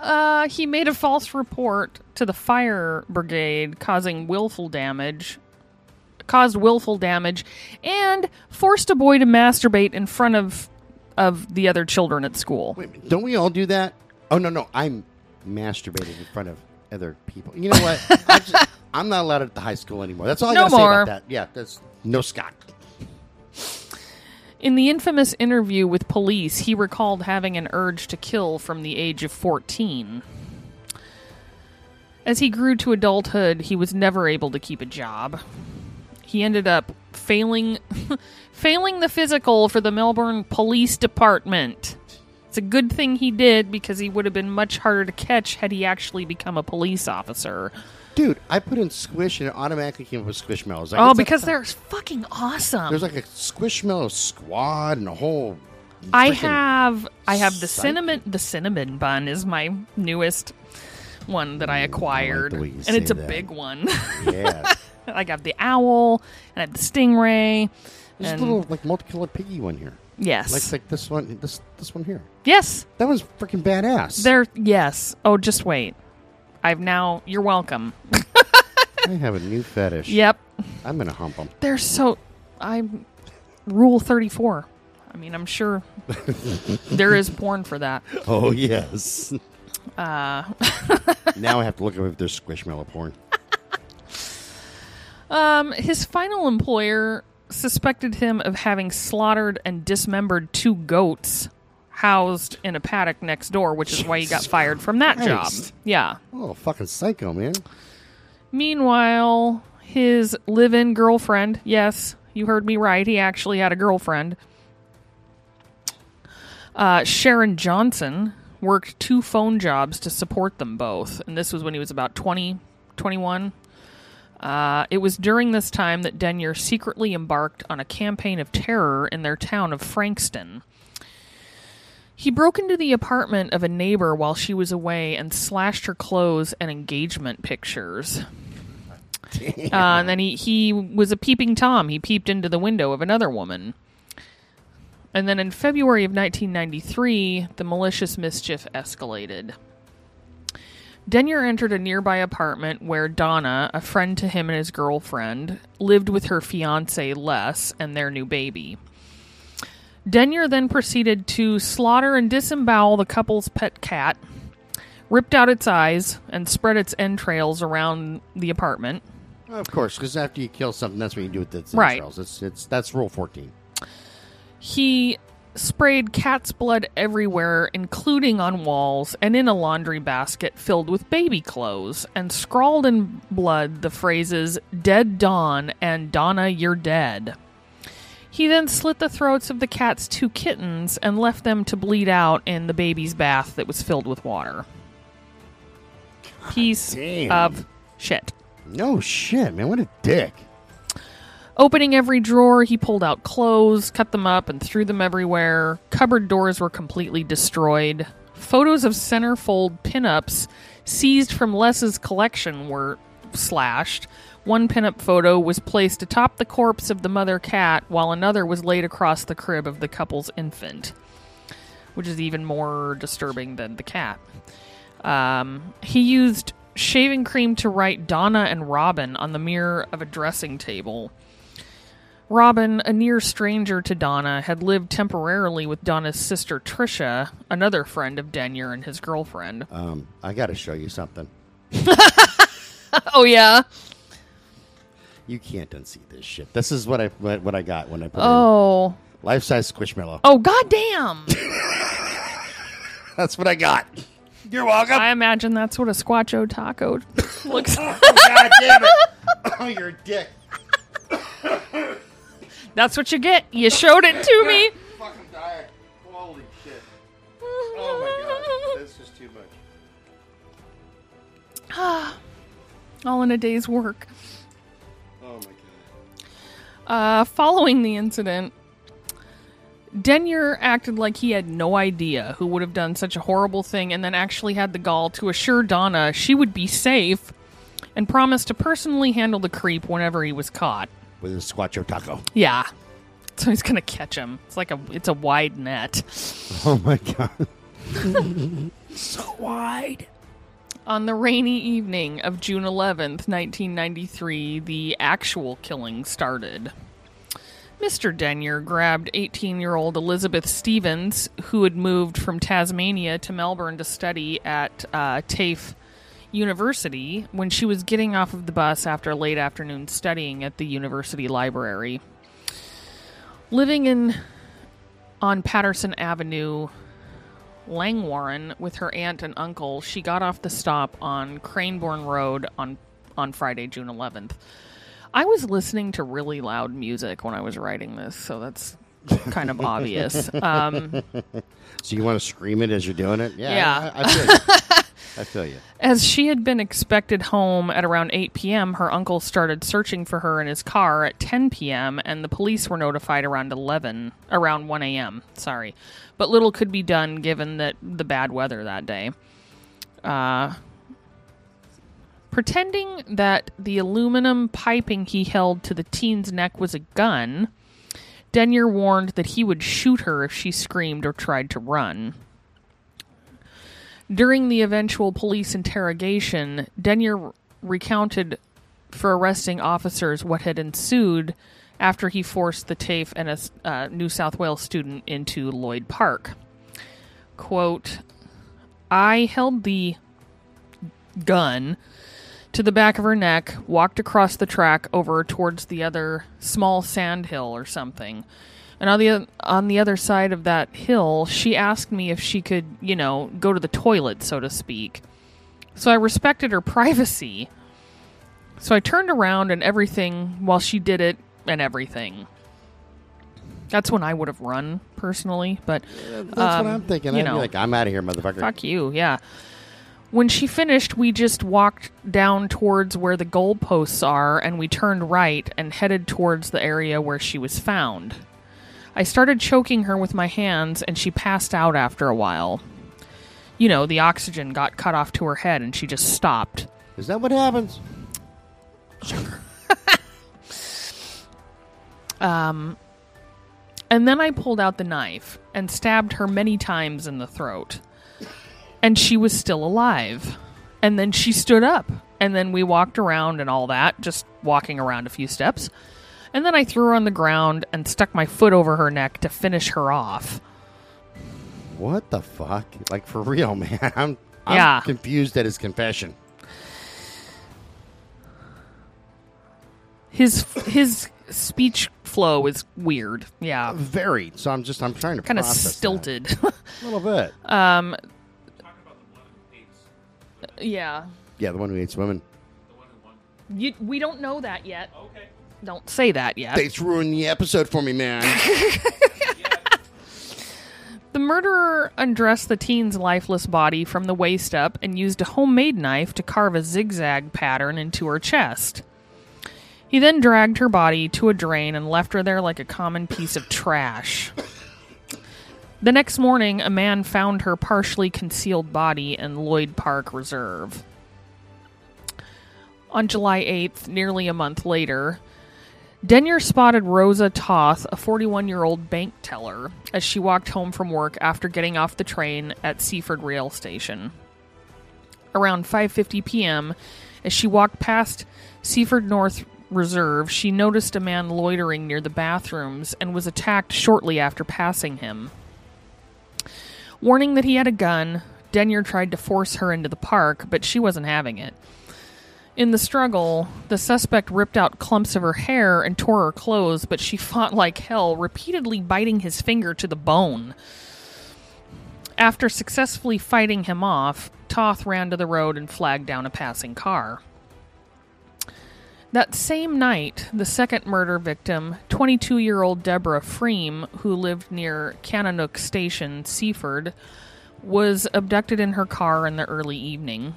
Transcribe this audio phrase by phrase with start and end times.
[0.04, 5.40] Uh, he made a false report to the fire brigade, causing willful damage,
[6.28, 7.46] caused willful damage,
[7.84, 10.70] and forced a boy to masturbate in front of
[11.16, 12.74] of the other children at school.
[12.78, 13.08] Wait.
[13.08, 13.94] Don't we all do that?
[14.32, 14.68] Oh no, no.
[14.74, 15.06] I'm
[15.48, 16.58] masturbating in front of
[16.92, 17.54] other people.
[17.56, 18.06] You know what?
[18.28, 20.26] I just, I'm not allowed at the high school anymore.
[20.28, 21.02] That's all I No gotta say more.
[21.04, 21.24] about that.
[21.32, 21.48] Yeah.
[21.54, 22.54] That's no Scott.
[24.64, 28.96] In the infamous interview with police, he recalled having an urge to kill from the
[28.96, 30.22] age of 14.
[32.26, 35.42] As he grew to adulthood, he was never able to keep a job.
[36.22, 37.78] He ended up failing
[38.54, 41.98] failing the physical for the Melbourne Police Department.
[42.48, 45.56] It's a good thing he did because he would have been much harder to catch
[45.56, 47.74] had he actually become a police officer.
[48.16, 50.92] Dude, I put in Squish and it automatically came up with Squishmallows.
[50.92, 52.90] Like, Oh, because they're fucking awesome.
[52.90, 55.58] there's like a Squishmallow squad and a whole.
[56.12, 60.54] I have I have the psych- cinnamon the cinnamon bun is my newest
[61.28, 63.28] one that I mm, acquired, the way you and it's a that.
[63.28, 63.88] big one.
[64.26, 64.74] Yeah.
[65.08, 66.22] I got the owl
[66.56, 67.70] and I have the stingray.
[68.20, 69.94] There's a little like multicolored piggy one here.
[70.20, 72.22] Yes, Like like this one, this this one here.
[72.46, 74.22] yes, That was freaking badass.
[74.24, 75.16] they're yes.
[75.26, 75.96] Oh, just wait.
[76.64, 77.22] I've now.
[77.26, 77.94] You're welcome.
[79.08, 80.08] I have a new fetish.
[80.10, 80.40] Yep,
[80.86, 81.50] I'm gonna hump them.
[81.60, 82.18] they're so.
[82.62, 83.06] I'm
[83.68, 84.66] rule thirty four.
[85.14, 85.84] I mean, I'm sure
[86.92, 88.02] there is porn for that.
[88.28, 89.34] Oh yes.
[89.98, 90.44] Uh,
[91.36, 93.14] now I have to look up if there's Squishmallow porn.
[95.30, 101.50] Um, his final employer suspected him of having slaughtered and dismembered two goats
[102.04, 105.54] housed in a paddock next door, which is why he got fired from that job.
[105.86, 106.18] Yeah.
[106.34, 107.54] Oh, fucking psycho, man.
[108.52, 114.36] Meanwhile, his live in girlfriend, yes, you heard me right, he actually had a girlfriend.
[116.76, 121.74] Uh, Sharon Johnson worked two phone jobs to support them both, and this was when
[121.74, 122.60] he was about 20,
[122.98, 123.54] 21.
[124.42, 129.08] Uh, it was during this time that Denyer secretly embarked on a campaign of terror
[129.08, 130.64] in their town of Frankston.
[132.16, 135.96] He broke into the apartment of a neighbor while she was away and slashed her
[135.96, 138.24] clothes and engagement pictures.
[139.36, 141.90] Uh, and then he, he was a peeping Tom.
[141.90, 143.74] He peeped into the window of another woman.
[145.14, 149.54] And then in February of 1993, the malicious mischief escalated.
[151.08, 156.10] Denyer entered a nearby apartment where Donna, a friend to him and his girlfriend, lived
[156.10, 158.78] with her fiance Les and their new baby.
[160.10, 164.18] Denyer then proceeded to slaughter and disembowel the couple's pet cat,
[165.10, 169.04] ripped out its eyes, and spread its entrails around the apartment.
[169.50, 171.94] Of course, because after you kill something, that's what you do with its Right.
[171.94, 172.20] entrails.
[172.20, 173.52] It's it's that's rule fourteen.
[174.60, 175.18] He
[175.56, 181.42] sprayed cat's blood everywhere, including on walls and in a laundry basket filled with baby
[181.42, 187.36] clothes, and scrawled in blood the phrases Dead Dawn and Donna, you're dead.
[188.34, 192.10] He then slit the throats of the cat's two kittens and left them to bleed
[192.10, 194.66] out in the baby's bath that was filled with water.
[196.50, 197.32] Piece damn.
[197.32, 197.68] of
[198.00, 198.34] shit.
[198.66, 199.70] No shit, man.
[199.70, 200.34] What a dick.
[201.58, 205.80] Opening every drawer, he pulled out clothes, cut them up, and threw them everywhere.
[205.92, 208.08] Cupboard doors were completely destroyed.
[208.34, 210.48] Photos of centerfold pinups
[210.86, 212.98] seized from Les's collection were
[213.34, 214.08] slashed.
[214.46, 218.66] One pinup photo was placed atop the corpse of the mother cat, while another was
[218.66, 220.92] laid across the crib of the couple's infant,
[221.94, 224.20] which is even more disturbing than the cat.
[225.04, 230.06] Um, he used shaving cream to write Donna and Robin on the mirror of a
[230.06, 231.12] dressing table.
[232.30, 238.18] Robin, a near stranger to Donna, had lived temporarily with Donna's sister Tricia, another friend
[238.18, 239.68] of Denyer and his girlfriend.
[239.72, 241.28] Um, I got to show you something.
[243.14, 243.64] oh yeah.
[245.28, 246.52] You can't unsee this shit.
[246.54, 248.94] This is what I what, what I got when I put Oh.
[249.22, 250.20] life size squishmallow.
[250.24, 251.26] Oh goddamn!
[253.18, 253.86] That's what I got.
[254.52, 255.00] You're welcome.
[255.00, 257.00] I imagine that's what a squatcho taco
[257.46, 257.78] looks.
[257.78, 258.02] Oh, like.
[258.02, 258.90] God damn it!
[259.60, 260.28] Oh, you're a dick.
[262.76, 263.46] That's what you get.
[263.52, 264.70] You showed it to me.
[265.00, 265.70] Fucking diet.
[266.12, 266.82] Holy shit.
[267.42, 269.30] Oh my god, this is too
[271.70, 272.14] much.
[273.06, 274.08] All in a day's work.
[276.88, 277.22] My god.
[277.22, 278.54] Uh, following the incident,
[280.00, 283.94] Denyer acted like he had no idea who would have done such a horrible thing
[283.94, 287.32] and then actually had the gall to assure Donna she would be safe
[287.96, 290.90] and promised to personally handle the creep whenever he was caught.
[291.22, 292.22] With a squatcho taco.
[292.34, 292.64] Yeah.
[293.38, 294.40] So he's gonna catch him.
[294.48, 296.02] It's like a it's a wide net.
[296.66, 297.48] Oh my god.
[298.96, 300.08] so wide.
[300.86, 306.74] On the rainy evening of June 11th, 1993, the actual killing started.
[307.80, 308.16] Mr.
[308.16, 313.86] Denyer grabbed 18 year old Elizabeth Stevens, who had moved from Tasmania to Melbourne to
[313.86, 315.74] study at uh, TAFE
[316.34, 320.66] University, when she was getting off of the bus after late afternoon studying at the
[320.66, 322.02] university library.
[323.52, 324.16] Living in
[325.22, 326.68] on Patterson Avenue,
[327.70, 332.78] Langwarrin with her aunt and uncle, she got off the stop on Cranbourne Road on
[333.18, 334.32] on Friday, June 11th.
[335.14, 338.76] I was listening to really loud music when I was writing this, so that's
[339.30, 340.30] kind of obvious.
[340.42, 341.04] Um,
[341.84, 343.34] So you want to scream it as you're doing it?
[343.34, 343.56] Yeah.
[343.56, 343.92] Yeah.
[343.94, 344.83] I, I.
[345.18, 345.58] I feel you.
[345.80, 350.20] as she had been expected home at around 8 p.m., her uncle started searching for
[350.22, 354.68] her in his car at 10 p.m., and the police were notified around 11, around
[354.68, 355.24] 1 a.m.
[355.36, 355.76] Sorry,
[356.18, 359.12] but little could be done given that the bad weather that day.
[360.04, 360.54] Uh,
[362.32, 367.48] pretending that the aluminum piping he held to the teen's neck was a gun,
[368.32, 372.16] Denyer warned that he would shoot her if she screamed or tried to run.
[374.14, 378.38] During the eventual police interrogation, Denyer recounted
[378.92, 381.34] for arresting officers what had ensued
[381.80, 386.32] after he forced the TAFE and a uh, New South Wales student into Lloyd Park.
[387.38, 388.00] Quote,
[388.92, 389.96] I held the
[391.26, 391.78] gun
[392.52, 396.82] to the back of her neck, walked across the track over towards the other small
[396.84, 398.24] sand hill or something.
[398.84, 402.42] And on the on the other side of that hill, she asked me if she
[402.42, 405.02] could, you know, go to the toilet, so to speak.
[405.74, 407.48] So I respected her privacy.
[408.60, 411.16] So I turned around and everything while she did it
[411.48, 412.28] and everything.
[413.70, 417.14] That's when I would have run personally, but That's Um, what I'm thinking.
[417.14, 417.38] you I'd be know.
[417.38, 418.42] like, I'm out of here, motherfucker.
[418.42, 419.16] Fuck you, yeah.
[420.12, 425.10] When she finished, we just walked down towards where the goalposts are and we turned
[425.10, 428.16] right and headed towards the area where she was found.
[428.96, 432.62] I started choking her with my hands and she passed out after a while.
[433.58, 436.68] You know, the oxygen got cut off to her head and she just stopped.
[436.98, 437.80] Is that what happens?
[442.24, 442.78] Um,
[443.92, 447.80] and then I pulled out the knife and stabbed her many times in the throat.
[448.82, 450.38] And she was still alive.
[450.82, 451.92] And then she stood up.
[452.20, 455.70] And then we walked around and all that, just walking around a few steps.
[456.34, 459.20] And then I threw her on the ground and stuck my foot over her neck
[459.20, 460.42] to finish her off.
[461.78, 462.66] What the fuck?
[462.90, 463.80] Like for real, man.
[463.96, 464.82] I'm, I'm Yeah.
[464.82, 466.16] confused at his confession.
[470.10, 473.26] His his speech flow is weird.
[473.40, 473.74] Yeah.
[473.76, 474.32] Very.
[474.36, 475.70] So I'm just I'm trying to Kind of process that.
[475.72, 476.38] stilted.
[476.44, 476.54] a
[476.86, 477.34] little bit.
[477.46, 477.96] um
[480.62, 481.06] Yeah.
[481.40, 482.22] yeah, the one who hates women.
[483.56, 484.90] You, we don't know that yet.
[484.96, 485.28] Okay.
[485.64, 486.56] Don't say that yet.
[486.56, 488.24] They ruined the episode for me, man.
[491.14, 495.78] The murderer undressed the teen's lifeless body from the waist up and used a homemade
[495.78, 498.82] knife to carve a zigzag pattern into her chest.
[499.88, 503.06] He then dragged her body to a drain and left her there like a common
[503.06, 504.32] piece of trash.
[505.84, 510.84] The next morning, a man found her partially concealed body in Lloyd Park Reserve.
[512.90, 515.20] On July 8th, nearly a month later,
[516.06, 520.90] Denyer spotted Rosa Toth, a 41 year old bank teller, as she walked home from
[520.90, 524.12] work after getting off the train at Seaford Rail Station.
[525.34, 526.74] Around 5:50 p.m.,
[527.24, 528.26] as she walked past
[528.62, 534.20] Seaford North Reserve, she noticed a man loitering near the bathrooms and was attacked shortly
[534.20, 535.32] after passing him.
[537.00, 540.66] Warning that he had a gun, Denyer tried to force her into the park, but
[540.66, 541.54] she wasn't having it.
[542.56, 546.86] In the struggle, the suspect ripped out clumps of her hair and tore her clothes,
[546.86, 550.54] but she fought like hell, repeatedly biting his finger to the bone.
[552.18, 556.76] After successfully fighting him off, Toth ran to the road and flagged down a passing
[556.76, 557.22] car.
[559.12, 564.96] That same night, the second murder victim, 22 year old Deborah Freem, who lived near
[565.04, 566.94] Kananook Station, Seaford,
[567.64, 570.36] was abducted in her car in the early evening.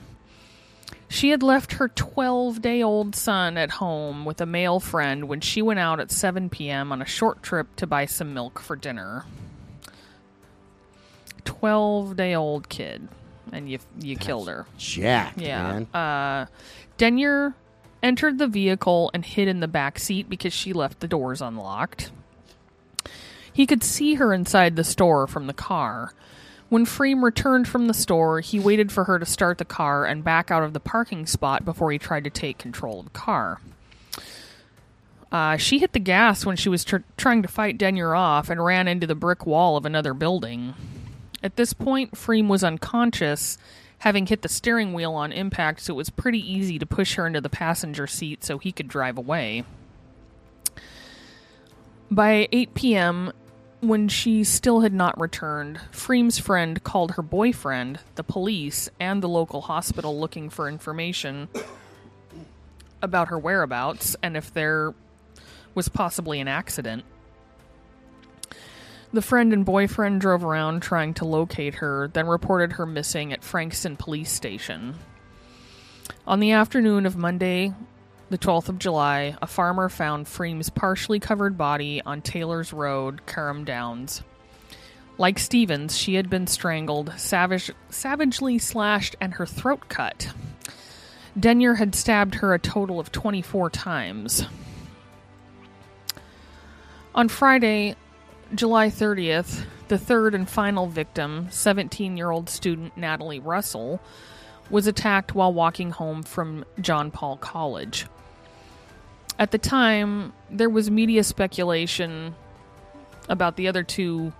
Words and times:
She 1.09 1.31
had 1.31 1.43
left 1.43 1.75
her 1.75 1.89
12 1.89 2.61
day 2.61 2.83
old 2.83 3.15
son 3.15 3.57
at 3.57 3.71
home 3.73 4.25
with 4.25 4.41
a 4.41 4.47
male 4.47 4.81
friend 4.81 5.29
when 5.29 5.41
she 5.41 5.63
went 5.63 5.79
out 5.79 6.01
at 6.01 6.11
7 6.11 6.51
p.m. 6.51 6.91
on 6.93 7.01
a 7.01 7.07
short 7.07 7.43
trip 7.43 7.75
to 7.77 7.87
buy 7.87 8.07
some 8.07 8.35
milk 8.35 8.59
for 8.61 8.75
dinner. 8.77 9.25
12 11.45 12.17
day 12.17 12.35
old 12.35 12.69
kid, 12.69 13.09
and 13.53 13.71
you, 13.71 13.79
you 14.01 14.17
killed 14.17 14.49
her. 14.49 14.67
Jacked, 14.77 15.41
Yeah. 15.41 15.63
man. 15.63 15.87
Uh, 15.95 16.47
Denyer 16.99 17.55
entered 18.03 18.39
the 18.39 18.49
vehicle 18.49 19.11
and 19.15 19.25
hid 19.25 19.49
in 19.49 19.61
the 19.61 19.69
back 19.69 19.99
seat 19.99 20.29
because 20.29 20.53
she 20.53 20.73
left 20.73 21.01
the 21.01 21.09
doors 21.09 21.41
unlocked. 21.41 22.11
He 23.53 23.65
could 23.67 23.83
see 23.83 24.15
her 24.15 24.35
inside 24.35 24.77
the 24.77 24.85
store 24.85 25.27
from 25.27 25.47
the 25.47 25.55
car. 25.55 26.13
When 26.69 26.85
Freem 26.85 27.23
returned 27.23 27.69
from 27.69 27.87
the 27.87 27.95
store, 27.95 28.41
he 28.41 28.59
waited 28.59 28.91
for 28.91 29.05
her 29.05 29.19
to 29.19 29.27
start 29.27 29.59
the 29.59 29.65
car 29.65 30.05
and 30.05 30.25
back 30.25 30.51
out 30.51 30.65
of 30.65 30.73
the 30.73 30.81
parking 30.81 31.27
spot 31.27 31.65
before 31.65 31.93
he 31.93 31.99
tried 31.99 32.25
to 32.25 32.31
take 32.31 32.59
control 32.59 33.01
of 33.01 33.05
the 33.07 33.11
car. 33.11 33.61
Uh, 35.31 35.57
she 35.57 35.79
hit 35.79 35.93
the 35.93 36.01
gas 36.01 36.45
when 36.45 36.57
she 36.57 36.69
was 36.69 36.85
tr- 36.85 36.99
trying 37.17 37.43
to 37.43 37.49
fight 37.49 37.79
Denyer 37.79 38.15
off 38.15 38.51
and 38.51 38.65
ran 38.65 38.89
into 38.89 39.07
the 39.07 39.15
brick 39.15 39.47
wall 39.47 39.77
of 39.77 39.85
another 39.85 40.15
building. 40.15 40.75
At 41.43 41.57
this 41.57 41.73
point, 41.73 42.13
Freem 42.13 42.49
was 42.49 42.65
unconscious, 42.65 43.59
having 43.99 44.27
hit 44.27 44.43
the 44.43 44.49
steering 44.49 44.93
wheel 44.93 45.13
on 45.13 45.33
impact, 45.33 45.81
so 45.81 45.95
it 45.95 45.97
was 45.97 46.11
pretty 46.11 46.41
easy 46.41 46.79
to 46.79 46.87
push 46.87 47.15
her 47.15 47.27
into 47.27 47.41
the 47.41 47.49
passenger 47.49 48.07
seat 48.07 48.43
so 48.43 48.59
he 48.59 48.73
could 48.73 48.89
drive 48.89 49.19
away. 49.19 49.65
By 52.11 52.49
8 52.51 52.75
p.m., 52.75 53.33
when 53.81 54.09
she 54.09 54.45
still 54.45 54.81
had 54.81 54.93
not 54.93 55.21
returned, 55.21 55.81
Freem's 55.91 56.39
friend 56.39 56.83
called 56.83 57.13
her 57.13 57.23
boyfriend, 57.23 58.01
the 58.15 58.25
police, 58.25 58.89
and 58.99 59.23
the 59.23 59.29
local 59.29 59.63
hospital 59.63 60.19
looking 60.19 60.51
for 60.51 60.69
information 60.69 61.49
about 63.03 63.29
her 63.29 63.39
whereabouts 63.39 64.17
and 64.23 64.37
if 64.37 64.53
there 64.53 64.95
was 65.75 65.89
possibly 65.89 66.41
an 66.41 66.49
accident. 66.49 67.05
The 69.13 69.23
friend 69.23 69.53
and 69.53 69.65
boyfriend 69.65 70.21
drove 70.21 70.45
around 70.45 70.83
trying 70.83 71.15
to 71.15 71.25
locate 71.25 71.77
her, 71.77 72.09
then 72.09 72.27
reported 72.27 72.73
her 72.73 72.87
missing 72.87 73.33
at 73.33 73.45
Frankston 73.45 73.97
Police 73.97 74.33
Station. 74.33 74.97
On 76.27 76.41
the 76.41 76.53
afternoon 76.53 77.07
of 77.07 77.17
Monday, 77.17 77.73
the 78.29 78.39
12th 78.39 78.69
of 78.69 78.79
July, 78.79 79.37
a 79.41 79.47
farmer 79.47 79.89
found 79.89 80.27
Freem's 80.27 80.69
partially 80.69 81.21
covered 81.21 81.57
body 81.57 82.03
on 82.05 82.23
Taylor's 82.23 82.73
Road, 82.73 83.21
Carrum 83.27 83.65
Downs. 83.65 84.23
Like 85.19 85.39
Stevens, 85.39 85.97
she 85.97 86.15
had 86.15 86.29
been 86.29 86.47
strangled, 86.47 87.13
savage, 87.17 87.71
savagely 87.89 88.59
slashed, 88.59 89.17
and 89.21 89.35
her 89.35 89.47
throat 89.47 89.89
cut. 89.89 90.33
Denyer 91.39 91.75
had 91.75 91.95
stabbed 91.95 92.37
her 92.37 92.53
a 92.53 92.59
total 92.59 92.99
of 92.99 93.13
24 93.13 93.71
times. 93.71 94.47
On 97.15 97.29
Friday, 97.29 97.95
July 98.55 98.89
30th, 98.89 99.65
the 99.89 99.99
third 99.99 100.35
and 100.35 100.49
final 100.49 100.87
victim, 100.87 101.47
17 101.51 102.17
year 102.17 102.31
old 102.31 102.51
student 102.51 102.97
Natalie 102.97 103.41
Russell, 103.41 104.01
was 104.69 104.87
attacked 104.87 105.35
while 105.35 105.53
walking 105.53 105.93
home 105.93 106.23
from 106.23 106.65
John 106.81 107.11
Paul 107.11 107.37
College. 107.37 108.07
At 109.39 109.51
the 109.51 109.59
time, 109.59 110.33
there 110.51 110.71
was 110.71 110.91
media 110.91 111.23
speculation 111.23 112.35
about 113.29 113.57
the 113.57 113.69
other 113.69 113.83
two 113.83 114.33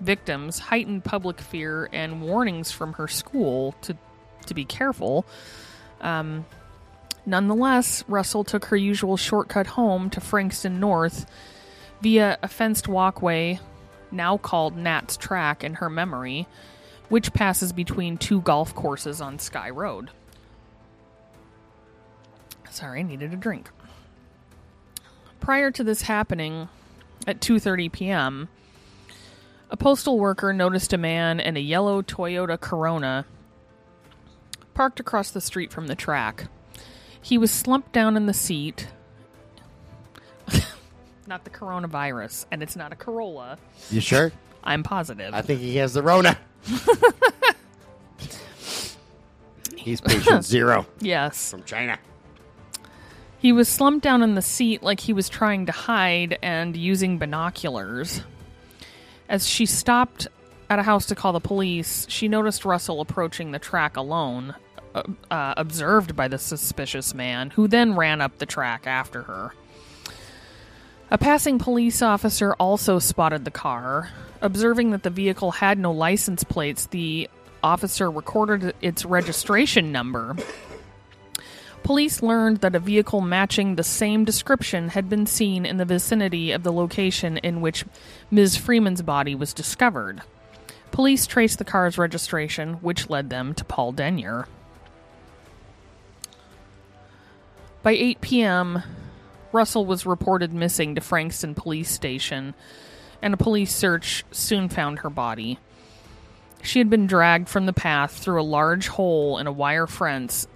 victims, 0.00 0.58
heightened 0.58 1.04
public 1.04 1.40
fear, 1.40 1.88
and 1.92 2.20
warnings 2.22 2.70
from 2.70 2.94
her 2.94 3.08
school 3.08 3.72
to, 3.82 3.96
to 4.46 4.54
be 4.54 4.64
careful. 4.64 5.24
Um, 6.00 6.44
nonetheless, 7.24 8.04
Russell 8.06 8.44
took 8.44 8.66
her 8.66 8.76
usual 8.76 9.16
shortcut 9.16 9.66
home 9.66 10.10
to 10.10 10.20
Frankston 10.20 10.78
North 10.78 11.26
via 12.02 12.38
a 12.42 12.48
fenced 12.48 12.86
walkway, 12.86 13.60
now 14.10 14.36
called 14.36 14.76
Nat's 14.76 15.16
Track 15.16 15.64
in 15.64 15.74
her 15.74 15.88
memory, 15.88 16.46
which 17.08 17.32
passes 17.32 17.72
between 17.72 18.18
two 18.18 18.42
golf 18.42 18.74
courses 18.74 19.20
on 19.20 19.38
Skye 19.38 19.70
Road. 19.70 20.10
Sorry, 22.70 23.00
I 23.00 23.02
needed 23.02 23.32
a 23.32 23.36
drink. 23.36 23.70
Prior 25.40 25.70
to 25.70 25.84
this 25.84 26.02
happening, 26.02 26.68
at 27.26 27.40
2:30 27.40 27.92
p.m., 27.92 28.48
a 29.70 29.76
postal 29.76 30.18
worker 30.18 30.52
noticed 30.52 30.92
a 30.92 30.98
man 30.98 31.40
in 31.40 31.56
a 31.56 31.60
yellow 31.60 32.02
Toyota 32.02 32.58
Corona 32.58 33.26
parked 34.74 35.00
across 35.00 35.30
the 35.30 35.40
street 35.40 35.72
from 35.72 35.88
the 35.88 35.94
track. 35.94 36.46
He 37.20 37.36
was 37.36 37.50
slumped 37.50 37.92
down 37.92 38.16
in 38.16 38.26
the 38.26 38.32
seat. 38.32 38.88
not 41.26 41.44
the 41.44 41.50
coronavirus, 41.50 42.46
and 42.50 42.62
it's 42.62 42.76
not 42.76 42.92
a 42.92 42.96
Corolla. 42.96 43.58
You 43.90 44.00
sure? 44.00 44.32
I'm 44.64 44.82
positive. 44.82 45.34
I 45.34 45.42
think 45.42 45.60
he 45.60 45.76
has 45.76 45.92
the 45.92 46.02
Rona. 46.02 46.38
He's 49.76 50.00
patient 50.00 50.44
zero 50.44 50.86
yes. 51.00 51.50
from 51.50 51.64
China. 51.64 51.98
He 53.40 53.52
was 53.52 53.68
slumped 53.68 54.02
down 54.02 54.22
in 54.22 54.34
the 54.34 54.42
seat 54.42 54.82
like 54.82 55.00
he 55.00 55.12
was 55.12 55.28
trying 55.28 55.66
to 55.66 55.72
hide 55.72 56.38
and 56.42 56.76
using 56.76 57.18
binoculars. 57.18 58.22
As 59.28 59.46
she 59.46 59.64
stopped 59.64 60.26
at 60.68 60.78
a 60.78 60.82
house 60.82 61.06
to 61.06 61.14
call 61.14 61.32
the 61.32 61.40
police, 61.40 62.04
she 62.08 62.26
noticed 62.26 62.64
Russell 62.64 63.00
approaching 63.00 63.52
the 63.52 63.58
track 63.58 63.96
alone, 63.96 64.54
uh, 64.94 65.02
uh, 65.30 65.54
observed 65.56 66.16
by 66.16 66.26
the 66.26 66.38
suspicious 66.38 67.14
man, 67.14 67.50
who 67.50 67.68
then 67.68 67.94
ran 67.94 68.20
up 68.20 68.38
the 68.38 68.46
track 68.46 68.86
after 68.86 69.22
her. 69.22 69.52
A 71.10 71.16
passing 71.16 71.58
police 71.58 72.02
officer 72.02 72.54
also 72.54 72.98
spotted 72.98 73.44
the 73.44 73.50
car. 73.50 74.10
Observing 74.42 74.90
that 74.90 75.04
the 75.04 75.10
vehicle 75.10 75.52
had 75.52 75.78
no 75.78 75.92
license 75.92 76.44
plates, 76.44 76.86
the 76.86 77.30
officer 77.62 78.10
recorded 78.10 78.74
its 78.82 79.04
registration 79.04 79.90
number. 79.90 80.36
Police 81.82 82.22
learned 82.22 82.58
that 82.58 82.74
a 82.74 82.80
vehicle 82.80 83.20
matching 83.20 83.74
the 83.74 83.82
same 83.82 84.24
description 84.24 84.90
had 84.90 85.08
been 85.08 85.26
seen 85.26 85.64
in 85.64 85.78
the 85.78 85.84
vicinity 85.84 86.52
of 86.52 86.62
the 86.62 86.72
location 86.72 87.38
in 87.38 87.60
which 87.60 87.84
Ms. 88.30 88.56
Freeman's 88.56 89.02
body 89.02 89.34
was 89.34 89.54
discovered. 89.54 90.22
Police 90.90 91.26
traced 91.26 91.58
the 91.58 91.64
car's 91.64 91.98
registration, 91.98 92.74
which 92.74 93.08
led 93.08 93.30
them 93.30 93.54
to 93.54 93.64
Paul 93.64 93.92
Denyer. 93.92 94.46
By 97.82 97.92
8 97.92 98.20
p.m., 98.20 98.82
Russell 99.52 99.86
was 99.86 100.04
reported 100.04 100.52
missing 100.52 100.94
to 100.94 101.00
Frankston 101.00 101.54
Police 101.54 101.90
Station, 101.90 102.54
and 103.22 103.32
a 103.32 103.38
police 103.38 103.74
search 103.74 104.24
soon 104.30 104.68
found 104.68 104.98
her 105.00 105.10
body. 105.10 105.58
She 106.62 106.80
had 106.80 106.90
been 106.90 107.06
dragged 107.06 107.48
from 107.48 107.66
the 107.66 107.72
path 107.72 108.12
through 108.12 108.40
a 108.40 108.42
large 108.42 108.88
hole 108.88 109.38
in 109.38 109.46
a 109.46 109.52
wire 109.52 109.86
fence 109.86 110.46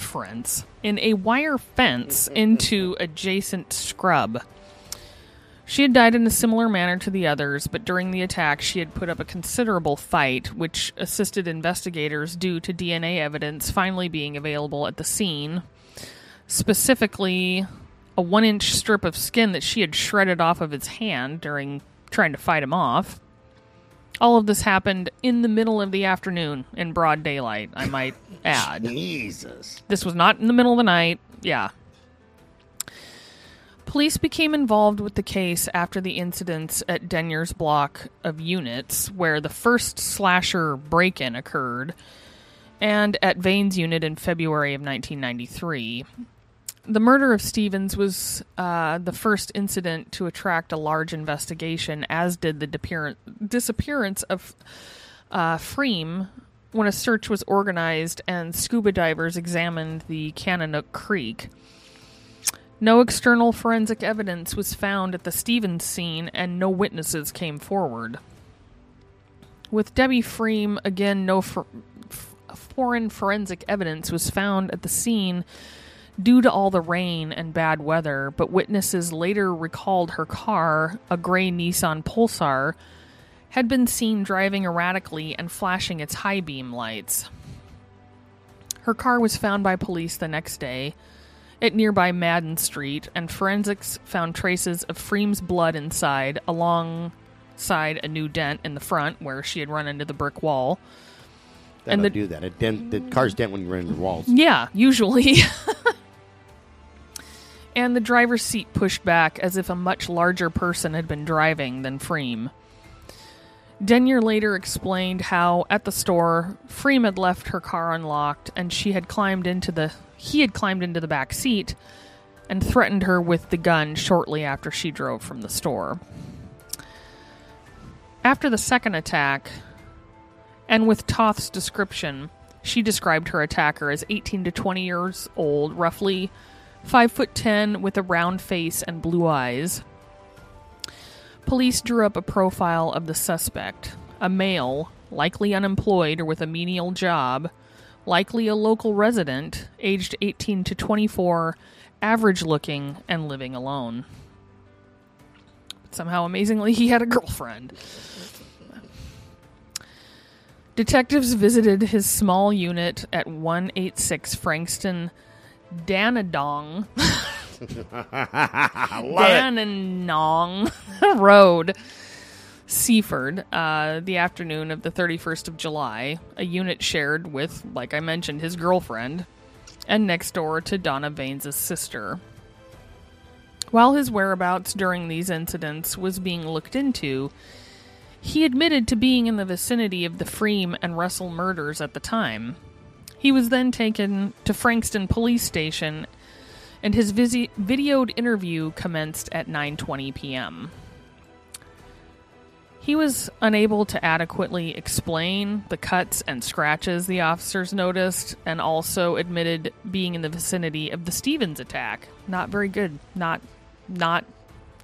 fence 0.00 0.64
in 0.82 0.98
a 0.98 1.14
wire 1.14 1.58
fence 1.58 2.28
mm-hmm. 2.28 2.36
into 2.36 2.96
adjacent 2.98 3.72
scrub. 3.72 4.42
She 5.64 5.82
had 5.82 5.92
died 5.92 6.16
in 6.16 6.26
a 6.26 6.30
similar 6.30 6.68
manner 6.68 6.96
to 6.96 7.10
the 7.10 7.28
others, 7.28 7.68
but 7.68 7.84
during 7.84 8.10
the 8.10 8.22
attack 8.22 8.60
she 8.60 8.80
had 8.80 8.92
put 8.92 9.08
up 9.08 9.20
a 9.20 9.24
considerable 9.24 9.96
fight, 9.96 10.52
which 10.52 10.92
assisted 10.96 11.46
investigators 11.46 12.34
due 12.34 12.58
to 12.58 12.74
DNA 12.74 13.18
evidence 13.18 13.70
finally 13.70 14.08
being 14.08 14.36
available 14.36 14.88
at 14.88 14.96
the 14.96 15.04
scene. 15.04 15.62
Specifically, 16.48 17.66
a 18.18 18.22
one 18.22 18.44
inch 18.44 18.74
strip 18.74 19.04
of 19.04 19.16
skin 19.16 19.52
that 19.52 19.62
she 19.62 19.80
had 19.80 19.94
shredded 19.94 20.40
off 20.40 20.60
of 20.60 20.72
his 20.72 20.88
hand 20.88 21.40
during 21.40 21.82
trying 22.10 22.32
to 22.32 22.38
fight 22.38 22.64
him 22.64 22.74
off. 22.74 23.20
All 24.20 24.36
of 24.36 24.46
this 24.46 24.62
happened 24.62 25.10
in 25.22 25.42
the 25.42 25.48
middle 25.48 25.80
of 25.80 25.92
the 25.92 26.04
afternoon 26.04 26.64
in 26.76 26.92
broad 26.92 27.22
daylight, 27.22 27.70
I 27.74 27.86
might 27.86 28.14
add. 28.44 28.84
Jesus. 28.84 29.82
This 29.88 30.04
was 30.04 30.14
not 30.14 30.38
in 30.38 30.46
the 30.46 30.52
middle 30.52 30.72
of 30.72 30.76
the 30.78 30.82
night. 30.84 31.20
Yeah. 31.40 31.70
Police 33.86 34.18
became 34.18 34.54
involved 34.54 35.00
with 35.00 35.14
the 35.16 35.22
case 35.22 35.68
after 35.74 36.00
the 36.00 36.12
incidents 36.12 36.80
at 36.88 37.08
Denyer's 37.08 37.52
block 37.52 38.06
of 38.22 38.40
units, 38.40 39.10
where 39.10 39.40
the 39.40 39.48
first 39.48 39.98
slasher 39.98 40.76
break 40.76 41.20
in 41.20 41.34
occurred, 41.34 41.94
and 42.80 43.18
at 43.20 43.38
Vane's 43.38 43.76
unit 43.76 44.04
in 44.04 44.14
February 44.14 44.74
of 44.74 44.80
1993. 44.80 46.04
The 46.84 47.00
murder 47.00 47.32
of 47.32 47.42
Stevens 47.42 47.96
was 47.96 48.42
uh, 48.56 48.98
the 48.98 49.12
first 49.12 49.52
incident 49.54 50.12
to 50.12 50.26
attract 50.26 50.72
a 50.72 50.76
large 50.76 51.12
investigation, 51.12 52.06
as 52.08 52.36
did 52.36 52.60
the 52.60 53.16
disappearance, 53.46 54.22
of 54.24 54.54
uh, 55.30 55.56
Freem 55.56 56.28
when 56.72 56.86
a 56.86 56.92
search 56.92 57.28
was 57.28 57.42
organized 57.44 58.22
and 58.26 58.54
scuba 58.54 58.92
divers 58.92 59.36
examined 59.36 60.04
the 60.08 60.32
Kananook 60.32 60.92
Creek. 60.92 61.48
No 62.80 63.00
external 63.00 63.52
forensic 63.52 64.02
evidence 64.02 64.54
was 64.54 64.72
found 64.72 65.14
at 65.14 65.24
the 65.24 65.32
Stevens 65.32 65.84
scene, 65.84 66.30
and 66.32 66.58
no 66.58 66.70
witnesses 66.70 67.30
came 67.30 67.58
forward. 67.58 68.18
With 69.70 69.94
Debbie 69.94 70.22
Freem, 70.22 70.78
again, 70.84 71.26
no 71.26 71.42
for- 71.42 71.66
foreign 72.54 73.10
forensic 73.10 73.64
evidence 73.68 74.10
was 74.10 74.30
found 74.30 74.70
at 74.70 74.82
the 74.82 74.88
scene 74.88 75.44
due 76.20 76.42
to 76.42 76.50
all 76.50 76.70
the 76.70 76.80
rain 76.80 77.32
and 77.32 77.54
bad 77.54 77.80
weather, 77.80 78.32
but 78.36 78.50
witnesses 78.50 79.12
later 79.12 79.54
recalled 79.54 80.12
her 80.12 80.26
car, 80.26 80.98
a 81.10 81.16
gray 81.16 81.50
Nissan 81.50 82.04
Pulsar, 82.04 82.74
had 83.50 83.68
been 83.68 83.86
seen 83.86 84.22
driving 84.22 84.64
erratically 84.64 85.36
and 85.38 85.50
flashing 85.50 86.00
its 86.00 86.14
high 86.14 86.40
beam 86.40 86.72
lights. 86.72 87.28
Her 88.82 88.94
car 88.94 89.20
was 89.20 89.36
found 89.36 89.62
by 89.62 89.76
police 89.76 90.16
the 90.16 90.28
next 90.28 90.58
day 90.58 90.94
at 91.62 91.74
nearby 91.74 92.10
Madden 92.12 92.56
Street, 92.56 93.08
and 93.14 93.30
forensics 93.30 93.98
found 94.04 94.34
traces 94.34 94.82
of 94.84 94.96
Freem's 94.96 95.40
blood 95.42 95.76
inside, 95.76 96.38
alongside 96.48 98.00
a 98.02 98.08
new 98.08 98.28
dent 98.28 98.60
in 98.64 98.72
the 98.74 98.80
front 98.80 99.20
where 99.20 99.42
she 99.42 99.60
had 99.60 99.68
run 99.68 99.86
into 99.86 100.04
the 100.06 100.14
brick 100.14 100.42
wall. 100.42 100.78
That'll 101.84 101.92
And 101.94 102.04
the- 102.04 102.10
do 102.10 102.26
that. 102.28 102.44
It 102.44 102.58
dent, 102.58 102.90
the 102.90 103.00
cars 103.00 103.34
dent 103.34 103.52
when 103.52 103.62
you 103.62 103.68
run 103.70 103.80
into 103.80 103.94
walls. 103.94 104.26
Yeah, 104.28 104.68
usually. 104.72 105.36
and 107.74 107.94
the 107.94 108.00
driver's 108.00 108.42
seat 108.42 108.72
pushed 108.74 109.04
back 109.04 109.38
as 109.38 109.56
if 109.56 109.70
a 109.70 109.74
much 109.74 110.08
larger 110.08 110.50
person 110.50 110.94
had 110.94 111.06
been 111.06 111.24
driving 111.24 111.82
than 111.82 111.98
Freem. 111.98 112.50
Denyer 113.82 114.20
later 114.20 114.56
explained 114.56 115.22
how 115.22 115.64
at 115.70 115.84
the 115.84 115.92
store 115.92 116.58
Freem 116.68 117.04
had 117.04 117.16
left 117.16 117.48
her 117.48 117.60
car 117.60 117.94
unlocked 117.94 118.50
and 118.54 118.72
she 118.72 118.92
had 118.92 119.08
climbed 119.08 119.46
into 119.46 119.72
the 119.72 119.92
he 120.16 120.42
had 120.42 120.52
climbed 120.52 120.82
into 120.82 121.00
the 121.00 121.08
back 121.08 121.32
seat 121.32 121.74
and 122.50 122.62
threatened 122.62 123.04
her 123.04 123.20
with 123.20 123.48
the 123.48 123.56
gun 123.56 123.94
shortly 123.94 124.44
after 124.44 124.70
she 124.70 124.90
drove 124.90 125.22
from 125.22 125.40
the 125.40 125.48
store. 125.48 125.98
After 128.22 128.50
the 128.50 128.58
second 128.58 128.96
attack, 128.96 129.50
and 130.68 130.86
with 130.86 131.06
Toth's 131.06 131.48
description, 131.48 132.28
she 132.62 132.82
described 132.82 133.28
her 133.28 133.40
attacker 133.40 133.90
as 133.90 134.04
18 134.10 134.44
to 134.44 134.50
20 134.50 134.84
years 134.84 135.28
old, 135.36 135.72
roughly 135.72 136.30
5 136.84 137.12
foot 137.12 137.34
10 137.34 137.82
with 137.82 137.96
a 137.96 138.02
round 138.02 138.40
face 138.40 138.82
and 138.82 139.02
blue 139.02 139.26
eyes. 139.26 139.82
Police 141.46 141.80
drew 141.80 142.04
up 142.06 142.16
a 142.16 142.22
profile 142.22 142.92
of 142.92 143.06
the 143.06 143.14
suspect, 143.14 143.96
a 144.20 144.28
male, 144.28 144.90
likely 145.10 145.54
unemployed 145.54 146.20
or 146.20 146.24
with 146.24 146.40
a 146.40 146.46
menial 146.46 146.92
job, 146.92 147.50
likely 148.06 148.46
a 148.46 148.54
local 148.54 148.94
resident, 148.94 149.68
aged 149.80 150.16
18 150.20 150.64
to 150.64 150.74
24, 150.74 151.56
average 152.02 152.42
looking 152.42 152.96
and 153.08 153.28
living 153.28 153.54
alone. 153.54 154.04
Somehow 155.90 156.24
amazingly 156.24 156.72
he 156.72 156.88
had 156.88 157.02
a 157.02 157.06
girlfriend. 157.06 157.72
Detectives 160.76 161.34
visited 161.34 161.82
his 161.82 162.08
small 162.08 162.52
unit 162.52 163.04
at 163.12 163.26
186 163.26 164.34
Frankston 164.34 165.10
Danadong 165.86 166.86
I. 167.60 169.02
Dananong 169.02 170.72
Road, 171.18 171.76
Seaford, 172.66 173.44
uh, 173.52 174.00
the 174.00 174.16
afternoon 174.16 174.70
of 174.70 174.82
the 174.82 174.90
31st 174.90 175.48
of 175.48 175.56
July. 175.56 176.18
A 176.36 176.44
unit 176.44 176.82
shared 176.82 177.32
with, 177.32 177.64
like 177.74 177.92
I 177.92 178.00
mentioned, 178.00 178.40
his 178.40 178.56
girlfriend, 178.56 179.26
and 179.86 180.06
next 180.06 180.32
door 180.32 180.60
to 180.62 180.78
Donna 180.78 181.10
Vane's 181.10 181.54
sister. 181.54 182.18
While 183.70 183.94
his 183.94 184.10
whereabouts 184.10 184.74
during 184.74 185.08
these 185.08 185.30
incidents 185.30 185.96
was 185.96 186.18
being 186.18 186.46
looked 186.46 186.74
into, 186.74 187.30
he 188.20 188.44
admitted 188.44 188.88
to 188.88 188.96
being 188.96 189.26
in 189.26 189.36
the 189.36 189.44
vicinity 189.44 190.04
of 190.04 190.18
the 190.18 190.24
Freem 190.24 190.76
and 190.82 190.98
Russell 190.98 191.30
murders 191.30 191.80
at 191.80 191.94
the 191.94 192.00
time. 192.00 192.56
He 193.20 193.30
was 193.32 193.50
then 193.50 193.70
taken 193.70 194.32
to 194.44 194.54
Frankston 194.54 195.06
Police 195.06 195.42
Station 195.42 196.06
and 196.82 196.94
his 196.94 197.10
visi- 197.10 197.50
videoed 197.60 198.12
interview 198.16 198.72
commenced 198.72 199.28
at 199.30 199.46
9:20 199.46 200.14
p.m. 200.14 200.70
He 202.80 202.96
was 202.96 203.28
unable 203.42 203.84
to 203.84 204.02
adequately 204.02 204.74
explain 204.74 205.64
the 205.68 205.76
cuts 205.76 206.22
and 206.26 206.42
scratches 206.42 207.06
the 207.06 207.20
officers 207.20 207.74
noticed 207.74 208.36
and 208.46 208.58
also 208.58 209.16
admitted 209.16 209.74
being 209.88 210.14
in 210.14 210.22
the 210.22 210.30
vicinity 210.30 210.88
of 210.88 211.04
the 211.04 211.12
Stevens 211.12 211.60
attack. 211.60 212.08
Not 212.26 212.48
very 212.48 212.68
good. 212.68 212.98
Not 213.14 213.42
not 213.86 214.24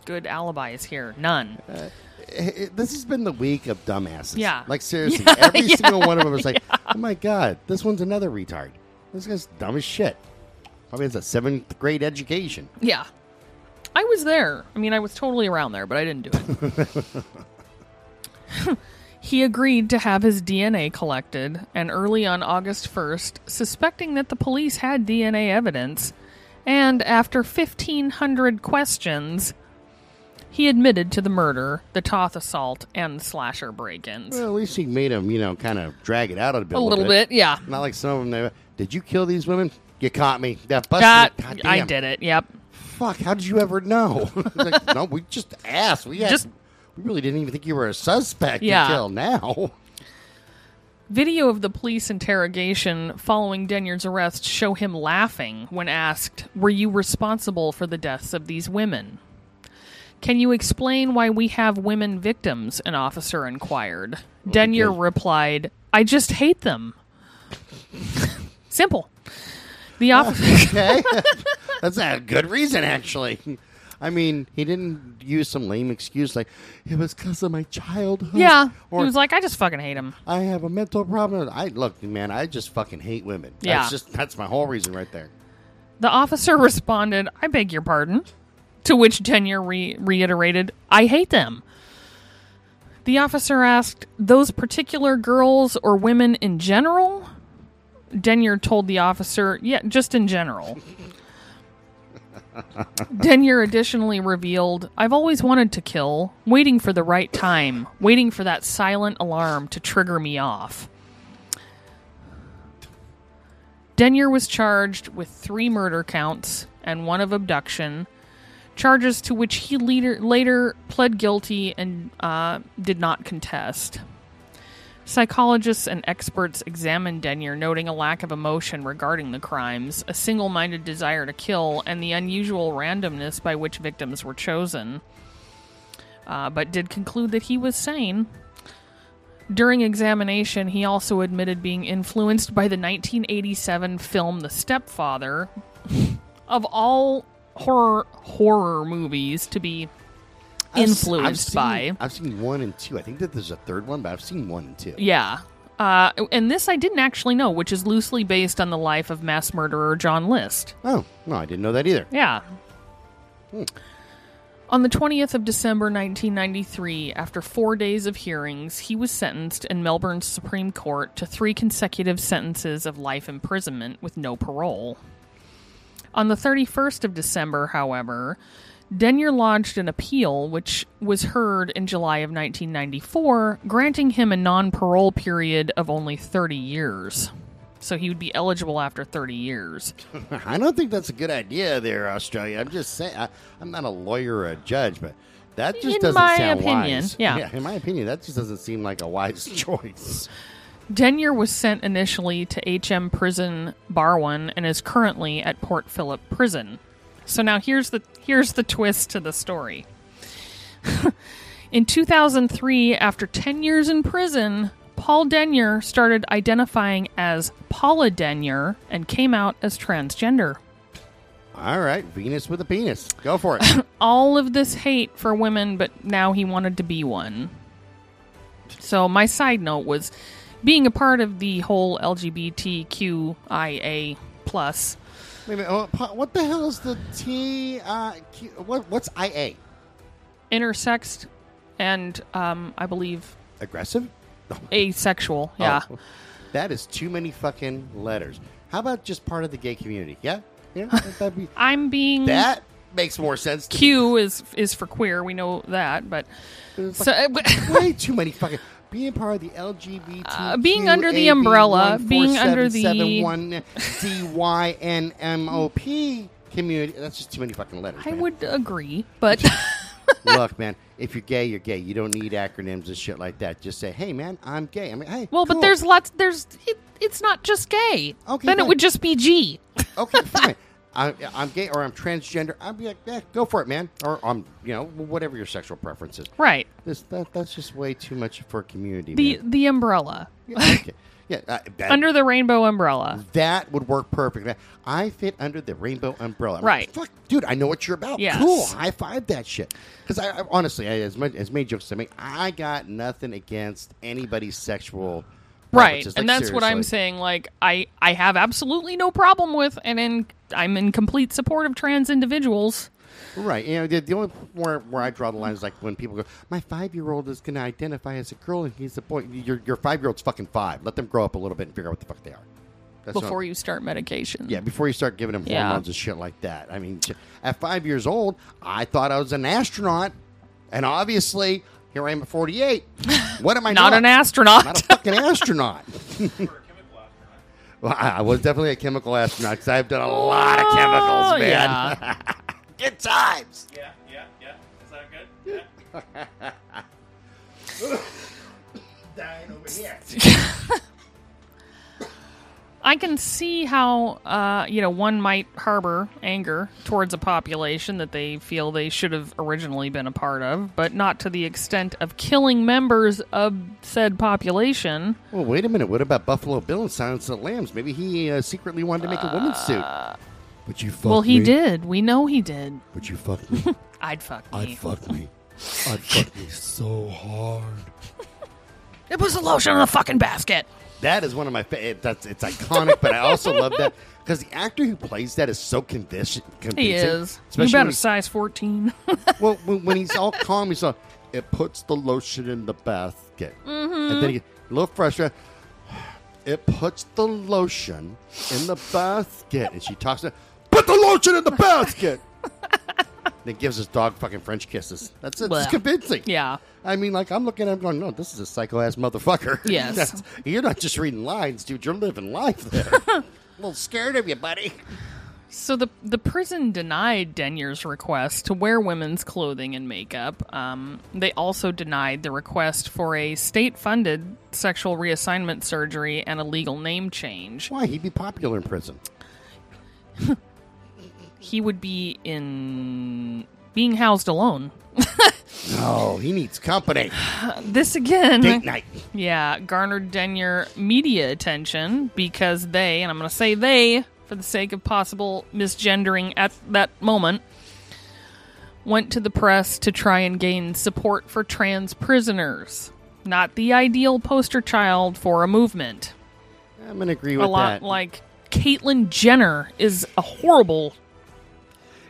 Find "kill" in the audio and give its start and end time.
39.03-39.27, 105.81-106.33, 131.33-131.83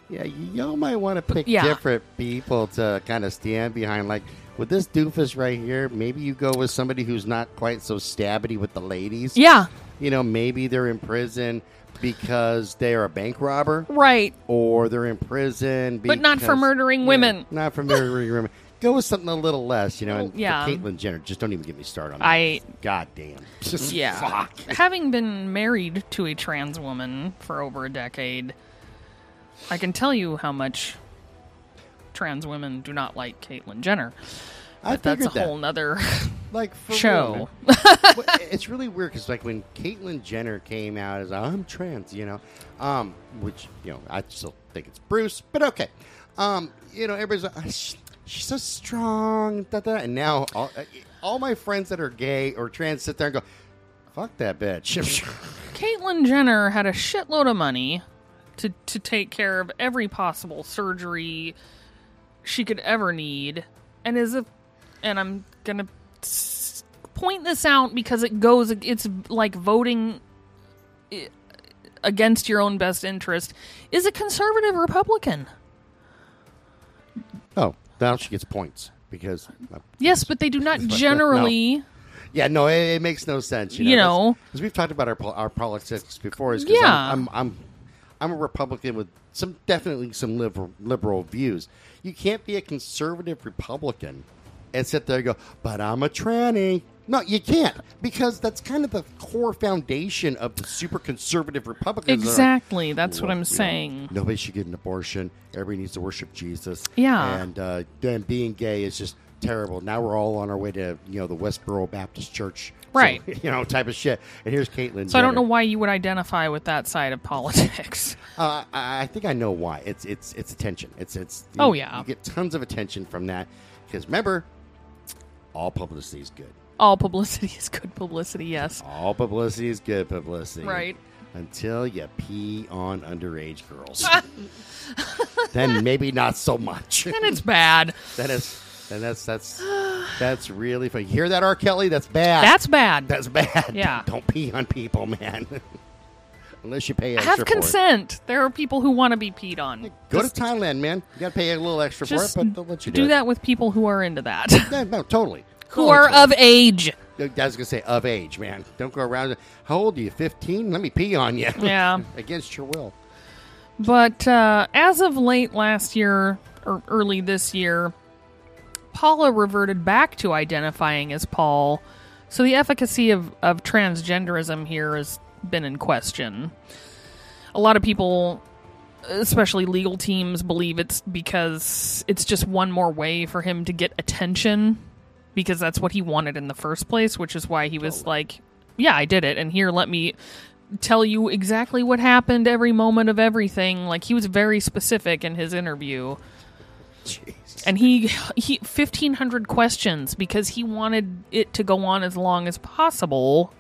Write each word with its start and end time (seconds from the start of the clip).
Yeah, 0.09 0.25
y'all 0.25 0.77
might 0.77 0.97
want 0.97 1.17
to 1.17 1.23
pick 1.35 1.47
Yeah. 1.49 1.65
different 1.65 2.03
people 2.17 2.67
to 2.69 3.03
kind 3.07 3.25
of 3.25 3.33
stand 3.33 3.75
behind. 3.75 4.09
Like 4.09 4.23
with 4.57 4.69
this 4.69 4.87
doofus 4.87 5.37
right 5.37 5.59
here, 5.59 5.89
maybe 5.89 6.21
you 6.21 6.35
go 6.35 6.53
with 6.57 6.71
somebody 6.71 7.03
who's 7.05 7.27
not 7.27 7.55
quite 7.57 7.83
so 7.83 7.97
stabbity 7.97 8.59
with 8.59 8.73
the 8.75 8.81
ladies. 8.81 9.37
Yeah, 9.37 9.67
You 10.01 10.11
know, 10.11 10.23
maybe 10.23 10.67
they're 10.67 10.89
in 10.89 10.99
prison 10.99 11.63
because 12.01 12.75
they 12.77 12.95
are 12.95 13.05
a 13.05 13.09
bank 13.09 13.41
robber, 13.41 13.87
right. 13.89 14.35
or 14.47 14.89
they're 14.89 15.07
in 15.07 15.17
prison, 15.17 15.99
But 15.99 16.21
not 16.21 16.39
for 16.39 16.47
because- 16.49 16.59
murdering 16.61 17.07
women. 17.07 17.47
not 17.51 17.73
for 17.75 17.83
murdering 17.83 18.31
women. 18.33 18.51
Go 18.81 18.93
with 18.93 19.07
something 19.07 19.29
a 19.31 19.35
little 19.35 19.67
less, 19.67 20.03
you 20.03 20.07
know. 20.07 20.19
And 20.19 20.35
Yeah. 20.39 20.67
Caitlyn 20.67 20.99
Jenner, 20.99 21.19
just 21.19 21.41
don't 21.41 21.53
even 21.55 21.65
get 21.65 21.79
me 21.79 21.83
started 21.83 22.15
on 22.15 22.21
that. 22.21 22.27
I- 22.27 22.61
God 22.83 23.09
damn. 23.15 23.39
Just 23.63 23.93
Yeah. 23.95 24.13
fuck. 24.21 24.59
Having 24.77 25.11
been 25.13 25.53
married 25.55 26.05
to 26.11 26.27
a 26.27 26.35
trans 26.35 26.79
woman 26.79 27.33
for 27.41 27.63
over 27.63 27.87
a 27.87 27.89
decade, 27.91 28.53
I 29.71 29.79
can 29.79 29.93
tell 29.93 30.15
you 30.15 30.37
how 30.37 30.53
much 30.53 30.95
trans 32.15 32.47
women 32.47 32.81
do 32.81 32.93
not 32.93 33.17
like 33.17 33.41
Caitlyn 33.41 33.81
Jenner. 33.81 34.13
I 34.83 34.93
But 34.93 35.03
that's 35.03 35.27
a 35.27 35.29
that. 35.31 35.47
whole 35.47 35.57
nother 35.59 35.99
like 36.53 36.75
for 36.75 36.93
show. 36.93 37.49
It's 38.51 38.69
really 38.69 38.89
weird 38.89 39.11
because 39.13 39.29
like 39.29 39.45
when 39.45 39.65
Caitlyn 39.75 40.23
Jenner 40.23 40.61
came 40.61 40.97
out 40.97 41.21
as 41.21 41.33
I'm 41.33 41.65
trans, 41.65 42.13
you 42.15 42.25
know, 42.25 42.41
um, 42.81 43.15
which 43.41 43.69
you 43.85 43.93
know 43.93 44.01
I 44.09 44.23
still 44.29 44.55
think 44.73 44.87
it's 44.87 44.99
Bruce, 44.99 45.43
but 45.53 45.63
okay, 45.63 45.89
um, 46.39 46.73
you 46.95 47.07
know 47.09 47.15
everybody's 47.15 47.43
like, 47.43 47.53
"Ah, 47.57 47.63
she's 48.25 48.45
so 48.45 48.57
strong, 48.57 49.65
da, 49.65 49.81
da, 49.81 49.97
and 49.97 50.15
now 50.15 50.47
all, 50.55 50.71
uh, 50.77 50.85
all 51.23 51.39
my 51.39 51.55
friends 51.55 51.89
that 51.89 52.01
are 52.01 52.09
gay 52.11 52.55
or 52.55 52.69
trans 52.71 53.03
sit 53.03 53.19
there 53.19 53.27
and 53.29 53.35
go, 53.35 53.43
fuck 54.15 54.35
that 54.39 54.59
bitch. 54.59 55.23
Caitlyn 55.75 56.25
Jenner 56.27 56.71
had 56.71 56.87
a 56.87 56.93
shitload 56.93 57.51
of 57.51 57.57
money 57.57 58.03
to 58.59 58.71
to 58.87 58.99
take 58.99 59.31
care 59.31 59.61
of 59.61 59.71
every 59.79 60.09
possible 60.09 60.63
surgery 60.63 61.55
she 62.43 62.65
could 62.65 62.79
ever 62.81 63.13
need, 63.13 63.65
and 64.05 64.17
is 64.17 64.35
a, 64.35 64.45
and 65.03 65.19
I'm 65.19 65.45
gonna 65.65 65.87
point 67.15 67.45
this 67.45 67.65
out 67.65 67.95
because 67.95 68.23
it 68.23 68.41
goes, 68.41 68.71
it's 68.71 69.09
like 69.29 69.55
voting 69.55 70.21
against 72.03 72.49
your 72.49 72.61
own 72.61 72.79
best 72.79 73.05
interest. 73.05 73.53
Is 73.91 74.07
a 74.07 74.13
conservative 74.13 74.77
Republican. 74.77 75.47
oh, 77.57 77.75
now 78.01 78.17
she 78.17 78.29
gets 78.29 78.45
points 78.45 78.91
because. 79.11 79.49
uh, 79.75 79.79
Yes, 79.99 80.25
but 80.25 80.39
they 80.39 80.51
do 80.51 80.61
not 80.61 80.81
generally. 80.81 81.83
Yeah, 82.33 82.49
no, 82.49 82.67
it, 82.67 82.97
it 82.97 83.03
makes 83.03 83.27
no 83.27 83.41
sense. 83.41 83.79
You 83.79 83.97
know, 83.97 84.37
because 84.47 84.61
we've 84.61 84.73
talked 84.73 84.93
about 84.93 85.09
our 85.09 85.17
our 85.35 85.49
politics 85.49 86.19
before. 86.19 86.55
Is 86.55 86.65
Yeah. 86.67 86.81
I'm, 86.85 87.29
I'm 87.33 87.51
I'm 87.51 87.57
I'm 88.21 88.33
a 88.33 88.37
Republican 88.37 88.95
with 88.97 89.09
some 89.33 89.57
definitely 89.67 90.13
some 90.13 90.39
liberal 90.39 90.71
liberal 90.81 91.23
views. 91.23 91.69
You 92.03 92.13
can't 92.15 92.45
be 92.45 92.57
a 92.57 92.61
conservative 92.61 93.45
Republican 93.45 94.25
and 94.73 94.87
sit 94.87 95.07
there 95.07 95.17
and 95.17 95.25
go, 95.25 95.37
but 95.63 95.81
I'm 95.81 96.03
a 96.03 96.09
tranny. 96.09 96.83
No, 97.09 97.21
you 97.21 97.39
can't 97.41 97.77
because 98.03 98.41
that's 98.41 98.61
kind 98.61 98.85
of 98.85 98.91
the 98.91 99.05
core 99.19 99.53
foundation 99.53 100.37
of 100.39 100.57
the 100.57 100.65
super 100.65 100.99
conservative 100.99 101.69
Republicans. 101.69 102.25
Like, 102.25 102.29
Exactly. 102.31 102.93
That's 102.95 103.21
what 103.21 103.31
I'm 103.31 103.39
you 103.39 103.41
know, 103.41 103.45
saying. 103.45 104.09
nobody 104.11 104.37
should 104.37 104.55
get 104.55 104.67
an 104.67 104.75
abortion. 104.75 105.31
Everybody 105.55 105.79
needs 105.83 105.93
to 105.93 106.01
worship 106.01 106.33
Jesus. 106.33 106.85
Yeah. 106.97 107.43
and 107.43 107.59
uh, 107.59 107.83
then 108.01 108.23
being 108.23 108.55
gay 108.55 108.83
is 108.83 108.99
just 108.99 109.17
terrible. 109.41 109.81
Now 109.81 110.01
we're 110.01 110.17
all 110.19 110.37
on 110.39 110.51
our 110.51 110.57
way 110.57 110.73
to 110.73 110.99
you 111.09 111.21
know 111.21 111.27
the 111.29 111.37
Westboro 111.37 111.89
Baptist 111.89 112.35
Church, 112.35 112.73
So, 112.97 113.03
Right. 113.03 113.23
you 113.45 113.51
know, 113.51 113.65
type 113.65 113.87
of 113.89 113.95
shit. 113.95 114.21
And 114.45 114.53
here's 114.55 114.69
Caitlyn. 114.69 115.11
So 115.11 115.19
I 115.19 115.23
don't 115.23 115.35
know 115.35 115.43
why 115.43 115.63
you 115.63 115.79
would 115.79 115.89
identify 115.89 116.49
with 116.49 116.65
that 116.65 116.87
side 116.87 117.13
of 117.13 117.23
politics. 117.23 118.17
Uh, 118.39 118.65
I, 118.73 119.03
I 119.03 119.07
think 119.07 119.25
I 119.25 119.33
know 119.33 119.51
why. 119.51 119.83
It's 119.85 120.05
it's 120.05 120.33
it's 120.35 120.53
attention. 120.53 120.91
It's 120.99 121.17
it's. 121.17 121.45
Oh, 121.59 121.73
yeah. 121.73 121.99
you 121.99 122.05
get 122.05 122.23
tons 122.25 122.55
of 122.55 122.63
attention 122.63 123.05
from 123.07 123.27
that 123.27 123.49
because 123.87 124.07
remember, 124.07 124.45
all 125.53 125.71
publicity 125.71 126.23
is 126.23 126.31
good. 126.31 126.53
All 126.79 126.97
publicity 126.97 127.47
is 127.59 127.69
good 127.69 127.95
publicity, 127.95 128.47
yes. 128.47 128.83
All 128.85 129.15
publicity 129.15 129.69
is 129.69 129.81
good 129.81 130.09
publicity. 130.09 130.67
Right. 130.67 130.97
Until 131.35 131.87
you 131.87 132.09
pee 132.17 132.67
on 132.71 133.01
underage 133.03 133.63
girls. 133.69 134.07
then 135.53 135.85
maybe 135.85 136.13
not 136.13 136.37
so 136.37 136.57
much. 136.57 137.05
Then 137.05 137.25
it's 137.25 137.41
bad. 137.41 137.95
That 138.17 138.31
is, 138.31 138.63
and 138.91 139.03
that's 139.03 139.25
that's 139.27 139.63
that's 140.19 140.51
really 140.51 140.89
funny. 140.89 141.05
You 141.05 141.11
hear 141.11 141.29
that, 141.31 141.43
R. 141.43 141.57
Kelly? 141.57 141.89
That's 141.89 142.07
bad. 142.07 142.45
That's 142.45 142.67
bad. 142.67 143.09
that's 143.09 143.29
bad. 143.29 143.73
Yeah. 143.75 144.03
Don't 144.07 144.27
pee 144.27 144.53
on 144.53 144.67
people, 144.67 145.07
man. 145.07 145.47
Unless 146.65 146.89
you 146.89 146.95
pay 146.97 147.15
extra 147.15 147.31
Have 147.31 147.37
for 147.39 147.43
it. 147.43 147.49
Have 147.49 147.55
consent. 147.63 148.21
There 148.27 148.45
are 148.45 148.51
people 148.51 148.81
who 148.81 148.91
want 148.91 149.13
to 149.13 149.17
be 149.17 149.31
peed 149.31 149.61
on. 149.61 149.91
Go 150.11 150.23
Just- 150.23 150.35
to 150.37 150.43
Thailand, 150.43 150.79
man. 150.79 151.03
You 151.15 151.21
got 151.21 151.29
to 151.29 151.35
pay 151.35 151.53
a 151.53 151.61
little 151.61 151.81
extra 151.81 152.07
for 152.07 152.17
it, 152.17 152.33
but 152.35 152.55
they'll 152.55 152.65
let 152.65 152.87
you 152.87 152.93
do, 152.93 153.03
do 153.03 153.05
it. 153.05 153.09
that 153.09 153.27
with 153.27 153.41
people 153.41 153.71
who 153.71 153.87
are 153.87 154.03
into 154.03 154.23
that. 154.23 154.51
Yeah, 154.73 154.83
no, 154.85 155.03
totally. 155.03 155.45
who 155.69 155.89
are 155.89 156.09
of 156.11 156.33
age. 156.37 156.93
I 157.19 157.31
was 157.37 157.57
gonna 157.57 157.65
say 157.65 157.81
of 157.83 158.05
age, 158.05 158.39
man. 158.39 158.65
Don't 158.79 158.93
go 158.93 159.01
around. 159.03 159.37
How 159.65 159.77
old 159.79 159.97
are 159.97 160.01
you? 160.03 160.11
Fifteen? 160.11 160.71
Let 160.71 160.81
me 160.83 160.91
pee 160.91 161.15
on 161.15 161.39
you. 161.39 161.51
Yeah. 161.61 162.01
against 162.17 162.57
your 162.57 162.67
will. 162.67 162.93
But 163.79 164.27
uh, 164.27 164.67
as 164.75 165.01
of 165.01 165.17
late 165.17 165.55
last 165.55 165.97
year 165.97 166.39
or 166.67 166.83
early 166.89 167.21
this 167.23 167.55
year, 167.55 167.93
Paula 168.97 169.31
reverted 169.31 169.85
back 169.85 170.17
to 170.17 170.33
identifying 170.33 171.13
as 171.13 171.27
Paul. 171.27 171.83
So 172.31 172.43
the 172.43 172.55
efficacy 172.55 173.11
of, 173.11 173.31
of 173.43 173.63
transgenderism 173.63 174.67
here 174.67 174.97
has 174.97 175.21
been 175.49 175.67
in 175.67 175.77
question. 175.77 176.51
A 177.55 177.61
lot 177.61 177.77
of 177.77 177.83
people, 177.83 178.43
especially 179.07 179.67
legal 179.67 179.99
teams, 179.99 180.43
believe 180.43 180.79
it's 180.79 181.03
because 181.03 182.07
it's 182.09 182.25
just 182.25 182.49
one 182.49 182.73
more 182.73 182.91
way 182.91 183.27
for 183.27 183.43
him 183.43 183.67
to 183.67 183.73
get 183.75 183.93
attention 183.99 184.79
because 185.35 185.61
that's 185.61 185.79
what 185.79 185.93
he 185.93 186.01
wanted 186.01 186.39
in 186.39 186.49
the 186.49 186.55
first 186.55 186.89
place, 186.89 187.19
which 187.19 187.37
is 187.37 187.47
why 187.47 187.69
he 187.69 187.79
was 187.79 188.07
like, 188.07 188.41
Yeah, 188.79 188.97
I 188.97 189.05
did 189.05 189.25
it. 189.25 189.37
And 189.37 189.53
here, 189.53 189.71
let 189.71 189.91
me 189.91 190.15
tell 190.81 191.05
you 191.05 191.29
exactly 191.29 191.83
what 191.83 192.01
happened 192.01 192.49
every 192.49 192.73
moment 192.73 193.11
of 193.11 193.19
everything. 193.19 193.89
Like 193.89 194.05
he 194.05 194.15
was 194.15 194.25
very 194.25 194.59
specific 194.59 195.23
in 195.23 195.35
his 195.35 195.53
interview. 195.53 196.17
Jesus. 197.05 197.46
And 197.67 197.77
he 197.79 198.09
he 198.37 198.59
1500 198.59 199.49
questions 199.49 200.15
because 200.15 200.49
he 200.49 200.63
wanted 200.63 201.25
it 201.33 201.53
to 201.55 201.65
go 201.65 201.85
on 201.85 202.03
as 202.03 202.17
long 202.17 202.47
as 202.49 202.59
possible 202.59 203.53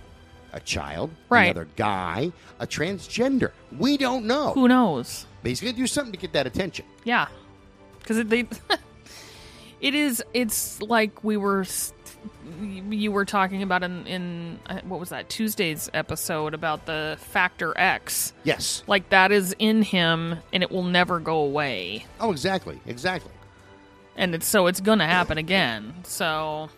a 0.53 0.59
child, 0.59 1.09
Right. 1.29 1.45
another 1.45 1.67
guy, 1.75 2.31
a 2.59 2.67
transgender, 2.67 3.51
we 3.77 3.97
don't 3.97 4.25
know. 4.25 4.53
Who 4.53 4.67
knows? 4.67 5.25
But 5.41 5.49
he's 5.49 5.59
going 5.61 5.73
to 5.73 5.79
do 5.79 5.87
something 5.87 6.11
to 6.13 6.17
get 6.19 6.33
that 6.33 6.47
attention. 6.47 6.85
Yeah. 7.03 7.27
Because 7.99 8.17
it, 8.17 8.29
they, 8.29 8.45
it 9.81 9.95
is. 9.95 10.23
It's 10.33 10.81
like 10.81 11.23
we 11.23 11.37
were. 11.37 11.65
You 12.89 13.11
were 13.11 13.25
talking 13.25 13.63
about 13.63 13.83
in 13.83 14.05
in 14.07 14.59
uh, 14.67 14.79
what 14.83 14.99
was 14.99 15.09
that 15.09 15.29
Tuesday's 15.29 15.89
episode 15.93 16.53
about 16.53 16.85
the 16.85 17.17
factor 17.19 17.73
X. 17.77 18.33
Yes. 18.43 18.83
Like 18.87 19.09
that 19.09 19.31
is 19.31 19.55
in 19.59 19.81
him, 19.81 20.37
and 20.51 20.63
it 20.63 20.71
will 20.71 20.83
never 20.83 21.19
go 21.19 21.37
away. 21.37 22.05
Oh, 22.19 22.31
exactly, 22.31 22.79
exactly. 22.85 23.31
and 24.15 24.35
it's 24.35 24.45
so 24.47 24.67
it's 24.67 24.79
gonna 24.79 25.07
happen 25.07 25.37
again. 25.37 25.93
So 26.03 26.69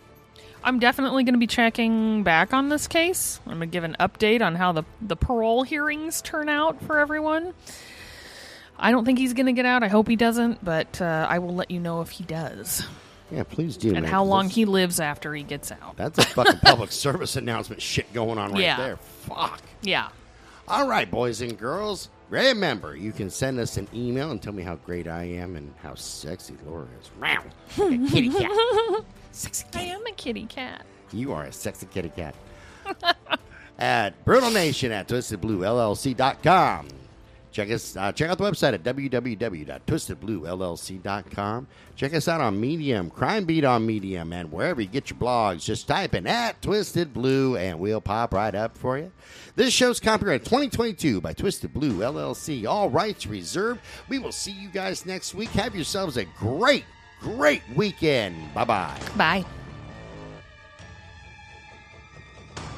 I'm 0.64 0.78
definitely 0.78 1.22
gonna 1.24 1.38
be 1.38 1.46
checking 1.46 2.22
back 2.22 2.52
on 2.52 2.68
this 2.70 2.88
case. 2.88 3.40
I'm 3.46 3.54
gonna 3.54 3.66
give 3.66 3.84
an 3.84 3.96
update 4.00 4.42
on 4.42 4.54
how 4.54 4.72
the 4.72 4.84
the 5.00 5.16
parole 5.16 5.62
hearings 5.62 6.22
turn 6.22 6.48
out 6.48 6.82
for 6.82 6.98
everyone. 6.98 7.54
I 8.78 8.90
don't 8.90 9.04
think 9.04 9.18
he's 9.18 9.32
gonna 9.34 9.52
get 9.52 9.66
out. 9.66 9.82
I 9.82 9.88
hope 9.88 10.08
he 10.08 10.16
doesn't, 10.16 10.64
but 10.64 11.00
uh, 11.00 11.26
I 11.28 11.38
will 11.38 11.54
let 11.54 11.70
you 11.70 11.80
know 11.80 12.00
if 12.02 12.10
he 12.10 12.24
does 12.24 12.82
Yeah, 13.30 13.42
please 13.42 13.76
do. 13.76 13.88
and 13.88 14.02
man, 14.02 14.10
how 14.10 14.22
long 14.24 14.48
he 14.48 14.64
lives 14.64 15.00
after 15.00 15.34
he 15.34 15.42
gets 15.42 15.72
out. 15.72 15.96
That's 15.96 16.18
a 16.18 16.22
fucking 16.24 16.60
public 16.62 16.92
service 16.92 17.34
announcement 17.36 17.82
shit 17.82 18.12
going 18.12 18.38
on 18.38 18.52
right 18.52 18.60
Yeah. 18.62 18.76
there. 18.76 18.96
Fuck. 18.96 19.60
Yeah, 19.82 20.08
All 20.68 20.86
right, 20.88 21.10
boys 21.10 21.40
and 21.40 21.58
girls. 21.58 22.08
Remember, 22.30 22.96
you 22.96 23.12
can 23.12 23.30
send 23.30 23.58
us 23.60 23.76
an 23.76 23.86
email 23.94 24.30
and 24.32 24.42
tell 24.42 24.52
me 24.52 24.62
how 24.64 24.74
great 24.76 25.06
I 25.06 25.24
am 25.24 25.54
and 25.56 25.72
how 25.82 25.94
sexy 25.94 26.54
Laura 26.66 26.86
is. 27.00 27.10
Like 27.20 27.40
kitty 28.10 28.30
cat. 28.30 28.50
Sexy 29.32 29.64
cat. 29.70 29.82
I 29.82 29.84
am 29.86 30.04
a 30.06 30.12
kitty 30.12 30.46
cat. 30.46 30.84
You 31.12 31.32
are 31.32 31.44
a 31.44 31.52
sexy 31.52 31.86
kitty 31.86 32.08
cat. 32.10 32.34
at 33.78 34.24
Brutal 34.24 34.50
Nation 34.50 34.90
at 34.92 35.06
twistedbluellc.com. 35.08 36.88
Check 37.56 37.70
us. 37.70 37.96
Uh, 37.96 38.12
check 38.12 38.28
out 38.28 38.36
the 38.36 38.44
website 38.44 38.74
at 38.74 38.82
www.twistedbluellc.com. 38.82 41.66
Check 41.96 42.12
us 42.12 42.28
out 42.28 42.42
on 42.42 42.60
Medium, 42.60 43.08
Crime 43.08 43.46
Beat 43.46 43.64
on 43.64 43.86
Medium, 43.86 44.34
and 44.34 44.52
wherever 44.52 44.82
you 44.82 44.88
get 44.88 45.08
your 45.08 45.18
blogs. 45.18 45.64
Just 45.64 45.88
type 45.88 46.14
in 46.14 46.26
at 46.26 46.60
Twisted 46.60 47.14
Blue, 47.14 47.56
and 47.56 47.78
we'll 47.78 48.02
pop 48.02 48.34
right 48.34 48.54
up 48.54 48.76
for 48.76 48.98
you. 48.98 49.10
This 49.54 49.72
show's 49.72 50.00
copyright 50.00 50.44
2022 50.44 51.22
by 51.22 51.32
Twisted 51.32 51.72
Blue 51.72 52.00
LLC. 52.00 52.66
All 52.66 52.90
rights 52.90 53.26
reserved. 53.26 53.80
We 54.10 54.18
will 54.18 54.32
see 54.32 54.52
you 54.52 54.68
guys 54.68 55.06
next 55.06 55.34
week. 55.34 55.48
Have 55.52 55.74
yourselves 55.74 56.18
a 56.18 56.26
great, 56.26 56.84
great 57.20 57.62
weekend. 57.74 58.52
Bye 58.52 58.64
bye. 58.64 59.00
Bye. 59.16 59.46